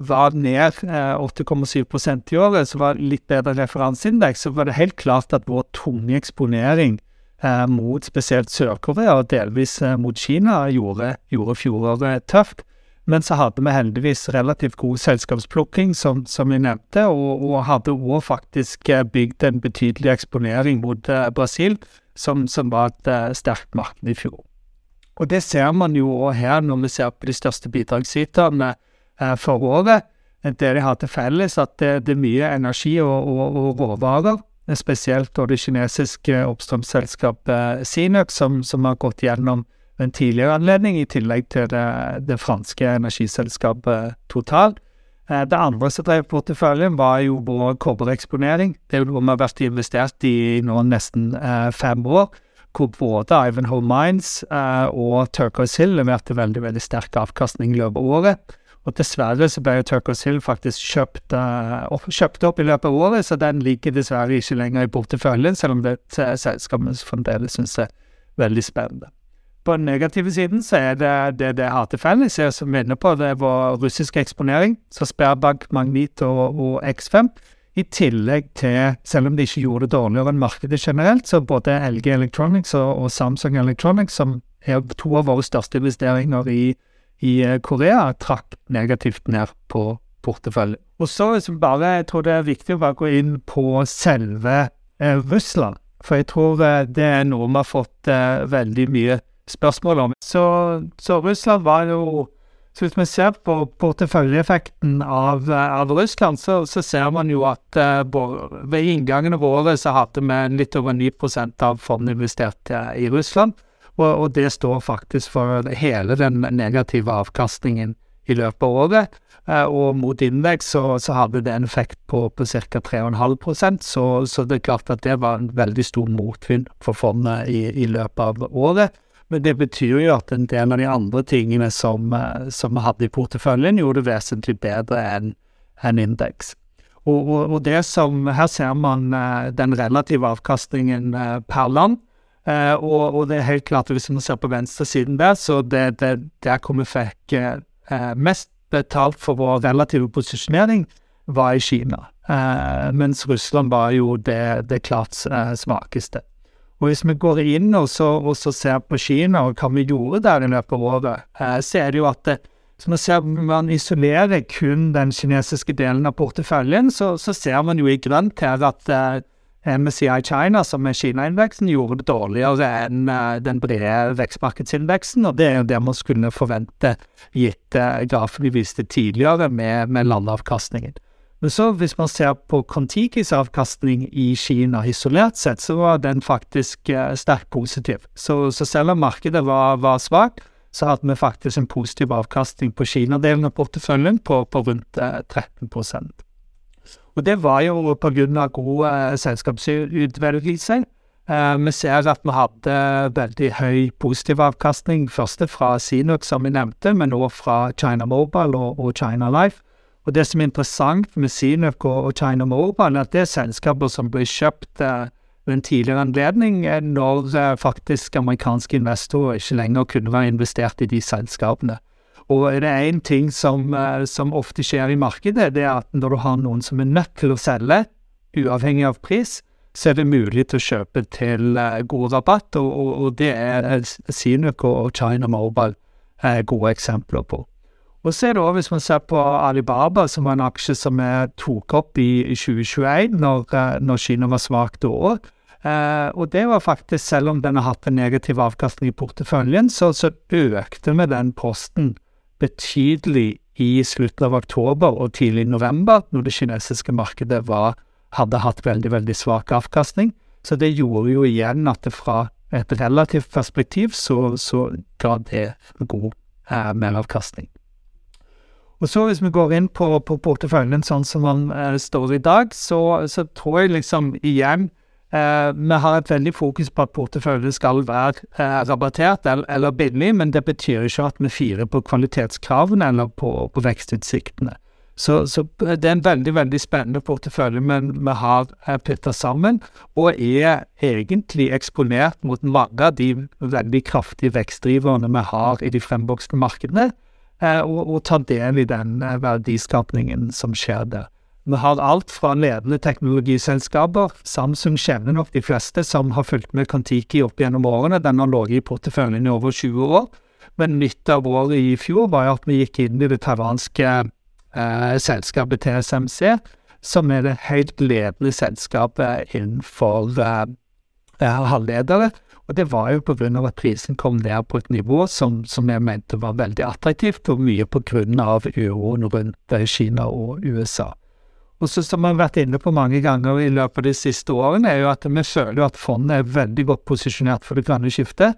var 0.00 0.32
ned 0.32 0.80
8,7 0.80 1.76
eh, 2.08 2.20
i 2.32 2.36
året, 2.40 2.68
så 2.68 2.78
var 2.80 2.96
det 2.96 3.04
litt 3.04 3.26
bedre 3.28 3.52
referanseindeks, 3.58 4.46
så 4.46 4.50
var 4.56 4.64
det 4.68 4.78
helt 4.78 4.96
klart 4.96 5.34
at 5.36 5.44
vår 5.48 5.66
tunge 5.76 6.16
eksponering 6.16 6.96
eh, 7.44 7.66
mot 7.68 8.04
spesielt 8.04 8.50
Sør-Korea 8.50 9.18
og 9.20 9.28
delvis 9.30 9.76
eh, 9.82 9.98
mot 10.00 10.16
Kina 10.16 10.62
gjorde, 10.72 11.14
gjorde 11.28 11.58
fjoråret 11.60 12.26
tøft. 12.32 12.64
Men 13.10 13.24
så 13.26 13.34
hadde 13.34 13.62
vi 13.64 13.72
heldigvis 13.74 14.28
relativt 14.30 14.76
god 14.78 15.00
selskapsplukking, 15.02 15.94
som, 15.98 16.22
som 16.30 16.52
vi 16.52 16.60
nevnte, 16.62 17.08
og, 17.10 17.42
og 17.42 17.64
hadde 17.66 17.94
òg 17.96 18.22
faktisk 18.22 18.86
eh, 18.92 19.02
bygd 19.02 19.46
en 19.48 19.58
betydelig 19.64 20.12
eksponering 20.12 20.78
mot 20.84 21.10
eh, 21.10 21.26
Brasil, 21.34 21.74
som, 22.14 22.44
som, 22.46 22.70
var 22.70 22.92
et 22.92 23.10
eh, 23.10 23.32
sterkt 23.34 23.74
marked 23.74 24.06
i 24.06 24.14
fjor. 24.14 24.38
Og 25.18 25.30
det 25.32 25.42
ser 25.42 25.72
man 25.74 25.96
jo 25.98 26.12
òg 26.20 26.38
her, 26.38 26.62
når 26.62 26.84
vi 26.84 26.92
ser 26.94 27.10
på 27.10 27.26
de 27.26 27.34
største 27.34 27.72
bidragsyterne 27.72 28.74
for 29.36 29.60
året. 29.68 30.06
Det 30.40 30.70
de 30.72 30.80
har 30.80 30.94
til 30.96 31.10
felles, 31.12 31.58
at 31.60 31.74
det, 31.82 32.06
det 32.06 32.14
er 32.14 32.22
mye 32.22 32.52
energi 32.56 32.94
og, 33.04 33.26
og, 33.28 33.58
og 33.60 33.82
råvarer. 33.82 34.38
Spesielt 34.78 35.36
det 35.50 35.58
kinesiske 35.60 36.44
oppstrømsselskapet 36.46 37.84
Sinøk, 37.84 38.32
som, 38.32 38.62
som, 38.64 38.86
har 38.88 38.96
gått 39.02 39.26
gjennom 39.26 39.66
en 40.00 40.12
tidligere 40.12 40.56
anledning, 40.58 40.98
i 41.00 41.08
tillegg 41.08 41.48
til 41.52 41.66
det, 41.72 41.86
det 42.28 42.40
franske 42.40 42.94
energiselskapet 42.96 44.16
Total. 44.32 44.76
Eh, 45.30 45.44
det 45.46 45.56
andre 45.56 45.90
som 45.90 46.04
drev 46.04 46.26
porteføljen, 46.30 46.98
var 46.98 47.20
jo 47.24 47.40
vår 47.46 47.76
kobbereksponering. 47.82 48.76
Det 48.90 48.98
er 48.98 49.04
jo 49.04 49.10
noe 49.12 49.22
vi 49.22 49.32
har 49.32 49.42
vært 49.44 49.64
investert 49.64 50.26
i 50.26 50.60
nå 50.66 50.82
nesten 50.88 51.34
eh, 51.38 51.68
fem 51.70 52.06
år. 52.06 52.30
Hvor 52.76 52.90
både 52.94 53.38
Ivanhoe 53.50 53.82
Mines 53.82 54.44
eh, 54.46 54.86
og 54.90 55.32
Turquoise 55.34 55.82
Hill 55.82 55.96
leverte 55.98 56.36
veldig 56.38 56.62
veldig 56.62 56.82
sterk 56.82 57.18
avkastning 57.18 57.74
i 57.74 57.80
løpet 57.82 57.98
av 57.98 58.16
året. 58.18 58.56
Og 58.88 58.96
dessverre 58.96 59.48
så 59.50 59.60
ble 59.60 59.76
jo 59.76 59.86
Turcos 59.90 60.24
Hill 60.24 60.38
faktisk 60.40 60.80
kjøpt, 60.94 61.34
opp, 61.92 62.06
kjøpt, 62.08 62.46
opp, 62.48 62.62
i 62.62 62.64
løpet 62.64 62.88
av 62.88 62.96
året, 62.96 63.26
så 63.28 63.36
den 63.36 63.60
ligger 63.60 63.92
dessverre 63.92 64.40
ikke 64.40 64.56
lenger 64.56 64.88
i 64.88 64.92
porteføljen, 64.94 65.58
selv 65.58 65.76
om 65.76 65.82
det 65.84 65.98
selskapet 66.16 67.04
fremdeles 67.04 67.58
syns 67.58 67.76
er 67.84 67.92
veldig 68.40 68.64
spennende. 68.64 69.12
På 69.64 69.76
den 69.76 69.84
negative 69.84 70.32
siden 70.32 70.62
så 70.64 70.76
er 70.76 70.94
det 70.96 71.38
det 71.38 71.54
det 71.58 71.68
har 71.68 71.86
til 71.90 72.00
felles, 72.00 72.40
som 72.54 72.72
vinner 72.72 72.96
på, 72.96 73.14
det 73.20 73.34
vår 73.40 73.76
russiske 73.82 74.20
eksponering, 74.20 74.78
så 74.90 75.04
Sperbank, 75.04 75.66
Magnit 75.72 76.22
og, 76.22 76.60
og 76.60 76.84
X5. 76.84 77.28
I 77.76 77.84
tillegg 77.92 78.48
til, 78.58 78.96
selv 79.04 79.30
om 79.30 79.36
de 79.36 79.44
ikke 79.46 79.62
gjorde 79.62 79.86
det 79.86 79.92
dårligere 79.94 80.32
enn 80.32 80.40
markedet 80.40 80.80
generelt, 80.80 81.28
så 81.28 81.40
både 81.40 81.76
LG 81.90 82.06
Electronics 82.16 82.74
og, 82.74 83.04
og 83.04 83.10
Samsung 83.10 83.58
Electronics, 83.60 84.16
som 84.18 84.40
er 84.66 84.80
to 84.98 85.14
av 85.16 85.28
våre 85.28 85.44
største 85.44 85.78
investeringer 85.78 86.48
i 86.50 86.62
i 87.20 87.40
eh, 87.44 87.58
Korea 87.60 88.12
trakk 88.16 88.56
negativt 88.72 89.28
ned 89.28 89.52
på 89.68 89.98
porteføljen. 90.24 90.80
Og 91.00 91.08
så 91.08 91.32
bare, 91.60 91.96
jeg 92.00 92.08
tror 92.10 92.24
det 92.24 92.32
er 92.32 92.48
viktig 92.48 92.76
å 92.76 92.82
bare 92.82 92.98
gå 92.98 93.10
inn 93.20 93.38
på 93.48 93.82
selve 93.88 94.56
eh, 95.00 95.20
Russland. 95.30 95.80
For 96.04 96.20
jeg 96.20 96.30
tror 96.32 96.60
eh, 96.64 96.84
det 96.88 97.06
er 97.20 97.26
noe 97.28 97.48
vi 97.48 97.60
har 97.60 97.68
fått 97.68 98.10
eh, 98.10 98.44
veldig 98.48 98.86
mye 98.92 99.20
spørsmål 99.50 100.04
om. 100.06 100.14
Så, 100.24 100.42
så, 100.98 101.20
Russland 101.24 101.64
var 101.64 101.88
jo 101.90 102.28
Så 102.72 102.84
hvis 102.84 102.94
vi 102.94 103.04
ser 103.04 103.32
på 103.44 103.54
porteføljeeffekten 103.82 105.00
av, 105.02 105.48
av 105.50 105.90
Russland, 105.90 106.38
så, 106.38 106.60
så, 106.66 106.82
ser 106.86 107.08
man 107.10 107.26
jo 107.28 107.42
at 107.48 107.76
uh, 107.76 108.06
ved 108.62 108.86
inngangen 108.86 109.34
av 109.34 109.42
året 109.44 109.80
så 109.82 109.90
hadde 109.90 110.22
vi 110.22 110.36
litt 110.54 110.78
over 110.78 110.94
9% 110.94 111.64
av 111.66 111.80
fondet 111.82 112.14
investert 112.14 112.70
uh, 112.70 112.92
i 112.94 113.10
Russland. 113.10 113.58
Og, 113.96 114.06
og, 114.06 114.28
det 114.38 114.52
står 114.54 114.78
faktisk 114.86 115.34
for 115.34 115.66
hele 115.76 116.14
den 116.16 116.46
negative 116.54 117.10
avkastningen 117.10 117.96
i 118.30 118.38
løpet 118.38 118.62
av 118.62 118.78
året. 118.84 119.20
Uh, 119.48 119.66
og 119.66 119.96
mot 119.96 120.22
indeks 120.22 120.70
så, 120.76 120.82
så, 121.02 121.14
hadde 121.16 121.42
det 121.42 121.52
en 121.52 121.66
effekt 121.66 121.98
på, 122.06 122.28
på 122.30 122.46
ca. 122.46 122.80
3,5% 122.86 123.82
så, 123.82 124.04
så 124.26 124.44
det 124.44 124.60
er 124.60 124.66
klart 124.68 124.90
at 124.92 125.02
det 125.02 125.16
var 125.24 125.40
en 125.40 125.50
veldig 125.56 125.84
stor 125.84 126.10
motvind 126.12 126.68
for 126.84 126.94
fondet 126.94 127.48
i, 127.50 127.64
i 127.82 127.88
løpet 127.90 128.20
av 128.20 128.44
året. 128.54 128.94
Men 129.30 129.42
det 129.42 129.54
betyr 129.60 130.00
jo 130.02 130.14
at 130.16 130.32
en 130.34 130.48
del 130.50 130.72
av 130.74 130.80
de 130.80 130.86
andre 130.90 131.22
tingene 131.22 131.70
som, 131.70 132.12
eh, 132.12 132.48
som 132.50 132.74
vi 132.74 132.82
hadde 132.82 133.06
i 133.06 133.12
porteføljen, 133.14 133.78
gjorde 133.78 134.02
det 134.02 134.10
vesentlig 134.10 134.56
bedre 134.60 135.02
enn 135.06 135.34
en 135.86 136.00
indeks. 136.02 136.56
Og, 137.06 137.28
og, 137.28 137.52
og, 137.54 137.60
det 137.64 137.84
som, 137.86 138.26
Her 138.26 138.46
ser 138.50 138.74
man 138.76 139.14
uh, 139.14 139.48
den 139.56 139.72
relative 139.78 140.26
avkastningen 140.26 141.14
uh, 141.14 141.40
per 141.48 141.68
land. 141.68 142.00
Og, 142.50 143.14
og, 143.14 143.28
det 143.28 143.36
er 143.36 143.46
helt 143.46 143.64
klart, 143.68 143.90
hvis 143.92 144.08
man 144.10 144.20
ser 144.24 144.34
på 144.40 144.48
venstresiden 144.50 145.18
der, 145.20 145.36
så 145.38 145.60
det, 145.62 146.00
det 146.00 146.30
der 146.42 146.58
hvor 146.58 146.74
vi 146.74 146.86
fikk 146.88 147.34
mest 148.16 148.48
betalt 148.72 149.20
for 149.20 149.38
vår 149.38 149.60
relative 149.68 150.08
posisjonering, 150.10 150.86
var 151.28 151.52
i 151.54 151.60
Kina. 151.60 152.08
mens 152.92 153.28
Russland 153.28 153.70
var 153.70 153.90
jo 153.90 154.16
det, 154.16 154.68
det 154.70 154.82
klart 154.82 155.14
svakeste. 155.54 156.24
Og 156.80 156.88
Hvis 156.88 157.04
vi 157.04 157.12
går 157.12 157.42
inn 157.44 157.74
og 157.76 157.90
så, 157.92 158.06
og 158.24 158.36
så 158.40 158.52
ser 158.56 158.78
på 158.80 158.96
Kina 158.96 159.44
og 159.44 159.60
hva 159.60 159.68
vi 159.74 159.84
gjorde 159.84 160.22
der 160.24 160.46
i 160.46 160.48
løpet 160.48 160.72
av 160.72 160.84
året, 160.94 161.26
eh, 161.36 161.58
så 161.60 161.82
er 161.82 161.92
det 161.92 162.00
jo 162.00 162.06
at 162.08 162.22
det, 162.24 162.38
så 162.80 162.88
man 162.88 162.98
ser 162.98 163.20
man 163.20 163.68
isolerer 163.68 164.40
kun 164.48 164.92
den 164.94 165.12
kinesiske 165.12 165.74
delen 165.76 166.08
av 166.08 166.16
porteføljen, 166.16 166.88
så, 166.88 167.12
så 167.20 167.34
ser 167.36 167.60
man 167.68 167.76
jo 167.76 167.90
i 167.90 167.98
grønt 168.00 168.40
her 168.40 168.62
at 168.64 168.88
uh, 168.88 169.20
MSCI 169.68 170.22
China, 170.24 170.62
som 170.64 170.88
er 170.88 170.96
Kina-indeksen, 170.96 171.68
gjorde 171.68 171.98
det 172.00 172.06
dårligere 172.08 172.70
enn 172.86 173.04
uh, 173.12 173.36
den 173.44 173.60
brede 173.60 174.16
vekstmarkedsindeksen. 174.16 175.28
Og 175.28 175.36
det 175.36 175.50
er 175.50 175.58
jo 175.58 175.68
det 175.68 175.82
man 175.84 175.98
skulle 175.98 176.32
forvente, 176.32 176.94
gitt 177.36 177.76
uh, 177.76 178.00
grafen 178.08 178.48
vi 178.48 178.54
viste 178.56 178.88
tidligere 178.88 179.50
med, 179.52 179.92
med 179.92 180.08
landavkastningen. 180.08 180.96
Men 181.40 181.50
så 181.50 181.70
hvis 181.72 181.96
man 181.96 182.08
ser 182.08 182.34
på 182.52 182.60
Contikis 182.68 183.32
avkastning 183.32 184.04
i 184.12 184.34
Kina 184.36 184.82
isolert 184.86 185.40
sett, 185.40 185.62
så 185.64 185.78
var 185.78 186.02
den 186.04 186.20
faktisk 186.20 186.88
eh, 186.92 187.14
sterkt 187.16 187.48
positiv. 187.50 188.04
Så, 188.14 188.50
så, 188.52 188.66
selv 188.68 188.92
om 188.92 189.00
markedet 189.00 189.46
var, 189.46 189.78
var 189.80 189.98
svakt, 189.98 190.44
så 190.72 190.86
hadde 190.86 191.08
vi 191.08 191.16
faktisk 191.16 191.58
en 191.58 191.66
positiv 191.66 192.12
avkastning 192.12 192.74
på 192.76 192.84
Kina-delen 192.84 193.48
av 193.48 193.54
porteføljen 193.56 194.20
på, 194.20 194.44
på 194.44 194.62
rundt 194.68 195.00
eh, 195.00 195.22
13% 195.24 196.24
Og 197.16 197.24
det 197.24 197.42
var 197.42 197.60
jo 197.64 197.94
pga. 197.94 198.46
god 198.46 198.86
eh, 198.86 199.16
selskapsutvelgelse. 199.16 200.82
Eh, 201.30 201.56
vi 201.64 201.72
ser 201.72 202.08
at 202.08 202.20
vi 202.24 202.36
hadde 202.36 202.76
veldig 203.16 203.50
høy 203.62 203.90
positiv 203.98 204.40
avkastning, 204.40 205.08
først 205.10 205.48
fra 205.48 205.78
Sinux, 205.78 206.28
som 206.28 206.44
vi 206.44 206.50
nevnte, 206.50 206.94
men 206.94 207.12
også 207.12 207.36
fra 207.42 207.72
China 207.72 208.04
Mobile 208.04 208.58
og, 208.58 208.78
og 208.78 208.92
China 208.94 209.30
Life. 209.30 209.62
Og 210.10 210.14
det 210.14 210.24
som 210.26 210.40
er 210.40 210.48
interessant 210.48 211.12
med 211.14 211.30
Sinøk 211.30 211.84
og 211.86 212.16
China 212.18 212.44
Mobile, 212.44 212.98
er 212.98 213.06
at 213.06 213.12
det 213.14 213.20
er 213.20 213.28
selskaper 213.30 213.86
som 213.86 214.08
ble 214.10 214.24
kjøpt 214.26 214.80
eh, 214.82 215.12
ved 215.46 215.54
en 215.54 215.60
tidligere 215.62 216.02
anledning, 216.02 216.64
eh, 216.66 216.80
når 216.82 217.28
eh, 217.38 217.52
faktisk 217.54 218.16
amerikanske 218.18 218.80
investorer 218.80 219.38
ikke 219.38 219.58
lenger 219.60 219.84
kunne 219.92 220.12
være 220.12 220.32
investert 220.32 220.82
i 220.82 220.88
de 220.90 220.98
selskapene. 221.00 221.76
Og 222.26 222.48
er 222.48 222.58
det 222.64 222.72
én 222.88 222.98
ting 223.06 223.30
som, 223.30 223.70
som, 224.06 224.34
ofte 224.34 224.66
skjer 224.66 224.90
i 224.90 224.98
markedet, 224.98 225.52
det 225.54 225.62
er 225.62 225.76
at 225.76 225.86
når 225.94 226.08
du 226.08 226.18
har 226.24 226.42
noen 226.42 226.62
som 226.62 226.82
er 226.82 226.90
nødt 226.90 227.14
til 227.22 227.30
å 227.30 227.38
selge, 227.38 227.84
uavhengig 228.34 228.88
av 228.90 228.98
pris, 229.06 229.36
så 229.78 229.92
er 229.92 230.00
det 230.00 230.08
mulig 230.10 230.48
til 230.50 230.58
å 230.58 230.66
kjøpe 230.66 231.04
til 231.14 231.54
god 231.86 232.18
rabatt, 232.18 232.58
og, 232.58 232.66
og, 232.66 232.90
og 232.98 233.16
det 233.22 233.30
er 233.30 233.86
Sinøk 233.86 234.66
og 234.66 234.90
China 234.90 235.30
Mobile 235.30 235.78
gode 236.50 236.74
eksempler 236.74 237.22
på. 237.22 237.44
Og 238.00 238.14
så 238.16 238.30
er 238.30 238.36
det 238.36 238.42
også, 238.42 238.56
hvis 238.56 238.70
man 238.70 238.80
ser 238.80 239.02
på 239.04 239.20
Alibaba, 239.20 240.06
som 240.08 240.24
var 240.24 240.38
en 240.38 240.46
aksje 240.46 240.74
som 240.78 240.96
vi 240.96 241.10
tok 241.40 241.74
opp 241.76 242.00
i, 242.00 242.22
i 242.24 242.36
2021, 242.38 243.18
når, 243.20 243.44
eh, 243.52 243.76
når 243.84 244.00
Kina 244.00 244.30
var 244.30 244.40
svakt 244.40 244.84
år. 244.84 245.18
eh, 245.64 246.08
og 246.14 246.32
det 246.32 246.46
var 246.48 246.64
faktisk, 246.64 247.04
selv 247.04 247.28
om 247.28 247.42
den 247.42 247.56
har 247.56 247.62
hatt 247.62 247.86
en 247.86 247.94
negativ 247.94 248.40
avkastning 248.40 248.88
i 248.88 248.96
porteføljen, 248.96 249.68
så, 249.68 249.92
så 249.92 250.10
økte 250.32 250.96
vi 250.96 251.06
den 251.06 251.32
posten 251.32 251.96
betydelig 252.40 253.38
i 253.60 253.82
slutten 253.84 254.30
av 254.30 254.34
oktober 254.34 254.96
og 254.96 255.12
tidlig 255.12 255.44
november, 255.46 256.00
når 256.10 256.22
det 256.22 256.32
kinesiske 256.32 256.92
markedet 256.92 257.44
var, 257.48 257.76
hadde 258.16 258.40
hatt 258.40 258.64
veldig, 258.64 258.90
veldig 258.96 259.14
svak 259.14 259.52
avkastning. 259.52 260.14
Så 260.42 260.56
det 260.56 260.72
gjorde 260.72 261.12
jo 261.12 261.28
igjen 261.28 261.68
at 261.68 261.84
det 261.84 261.92
fra 261.92 262.30
et 262.50 262.72
relativt 262.80 263.28
perspektiv 263.30 263.92
så, 263.92 264.36
så 264.40 264.70
ga 264.98 265.18
det 265.28 265.50
god 265.84 266.14
eh, 266.50 266.72
meravkastning. 266.72 267.50
Og 268.80 268.88
så 268.88 269.04
hvis 269.06 269.20
vi 269.22 269.30
går 269.30 269.52
inn 269.52 269.68
på, 269.68 269.86
på 270.08 270.16
porteføljen 270.24 270.84
sånn 270.86 271.04
som 271.04 271.26
den 271.28 271.48
eh, 271.52 271.76
står 271.76 272.14
i 272.16 272.22
dag, 272.24 272.54
så, 272.56 273.06
så, 273.12 273.26
tror 273.36 273.60
jeg 273.60 273.74
liksom 273.74 274.14
igjen 274.24 274.70
eh, 275.12 275.50
vi 275.52 275.80
har 275.84 275.98
et 275.98 276.10
veldig 276.10 276.32
fokus 276.32 276.72
på 276.72 276.86
at 276.86 276.94
porteføljen 276.96 277.52
skal 277.52 277.84
være 277.88 278.24
eh, 278.38 278.62
rabattert 278.70 279.28
eller, 279.28 279.44
eller, 279.52 279.76
billig, 279.76 280.14
men 280.16 280.32
det 280.32 280.46
betyr 280.48 280.88
ikke 280.88 281.10
at 281.12 281.20
vi 281.20 281.28
firer 281.28 281.68
på 281.68 281.82
kvalitetskravene 281.92 282.88
eller 282.88 283.12
på, 283.20 283.50
på 283.52 283.64
vekstutsiktene. 283.68 284.56
Så, 285.00 285.26
så, 285.26 285.44
det 285.60 285.84
er 285.84 285.94
en 285.94 286.04
veldig 286.04 286.34
veldig 286.36 286.58
spennende 286.60 287.00
portefølje 287.00 287.60
men 287.60 287.92
vi 288.00 288.16
har 288.16 288.48
eh, 288.64 288.80
putta 288.80 289.12
sammen, 289.12 289.60
og 289.92 290.16
er 290.16 290.64
egentlig 290.80 291.50
eksponert 291.52 292.16
mot 292.24 292.40
mange 292.42 292.88
av 292.88 292.96
de 292.96 293.12
veldig 293.40 293.84
kraftige 293.92 294.32
vekstdriverne 294.40 295.12
vi 295.12 295.28
har 295.34 295.60
i 295.60 295.72
de 295.72 295.84
fremvoksende 295.84 296.40
markedene. 296.40 296.90
Eh, 297.40 297.62
og, 297.64 297.88
og 297.88 298.02
ta 298.04 298.18
del 298.28 298.60
i 298.60 298.68
den 298.68 299.00
eh, 299.02 299.16
verdiskapningen 299.22 300.28
som 300.36 300.52
skjer 300.56 300.84
der. 300.92 301.08
Vi 301.48 301.56
har 301.56 301.80
alt 301.80 302.12
fra 302.12 302.34
ledende 302.36 302.76
teknologiselskaper, 302.84 304.12
Samsung 304.28 304.76
kjenner 304.78 305.16
nok 305.16 305.32
de 305.32 305.40
fleste 305.42 305.82
som 305.88 306.12
har 306.14 306.26
fulgt 306.28 306.52
med 306.54 306.68
Kon-Tiki 306.68 307.22
opp 307.24 307.40
gjennom 307.40 307.64
årene, 307.66 307.98
den 308.04 308.20
har 308.20 308.28
ligget 308.28 308.60
i 308.60 308.66
porteføljen 308.68 309.26
i 309.26 309.32
over 309.32 309.54
20 309.56 309.96
år. 310.00 310.10
Men 310.60 310.78
nytt 310.82 311.08
av 311.08 311.26
året 311.26 311.56
i 311.56 311.76
fjor 311.80 312.10
var 312.12 312.28
at 312.34 312.44
vi 312.48 312.60
gikk 312.60 312.82
inn 312.84 313.00
i 313.00 313.08
det 313.08 313.22
taiwanske 313.24 313.88
eh, 313.88 314.94
selskapet 315.00 315.64
TSMC, 315.64 316.36
som 316.84 317.10
er 317.12 317.24
det 317.24 317.38
helt 317.48 317.80
ledende 317.80 318.32
selskapet 318.36 319.32
innenfor 319.32 320.12
eh, 320.20 320.44
halvledere. 321.24 322.10
Og 322.50 322.56
det 322.58 322.66
var 322.72 322.88
jo 322.90 323.00
pga. 323.06 323.28
at 323.46 323.54
prisen 323.54 323.94
kom 323.94 324.16
ned 324.16 324.48
på 324.48 324.58
et 324.58 324.70
nivå 324.70 325.06
som, 325.06 325.44
som 325.44 325.68
jeg 325.70 325.82
mente 325.82 326.18
var 326.18 326.34
veldig 326.34 326.64
attraktivt, 326.66 327.28
og 327.28 327.38
mye 327.38 327.64
pga. 327.64 328.02
uroen 328.02 329.06
rundt 329.06 329.54
Kina 329.66 330.08
og 330.10 330.42
USA. 330.44 330.92
Og 331.60 331.68
så 331.68 331.82
Som 331.82 332.02
vi 332.02 332.08
har 332.08 332.14
vært 332.14 332.36
inne 332.36 332.58
på 332.58 332.72
mange 332.72 333.00
ganger 333.00 333.38
i 333.38 333.48
løpet 333.48 333.78
av 333.78 333.82
de 333.84 333.94
siste 333.94 334.32
årene, 334.32 334.68
er 334.68 334.80
jo 334.80 334.90
at 334.90 335.04
vi 335.04 335.22
føler 335.22 335.62
at 335.62 335.76
fondet 335.76 336.16
er 336.16 336.22
veldig 336.22 336.66
godt 336.66 336.84
posisjonert 336.84 337.44
for 337.44 337.54
det 337.54 337.66
grønne 337.66 337.90
skiftet. 337.90 338.34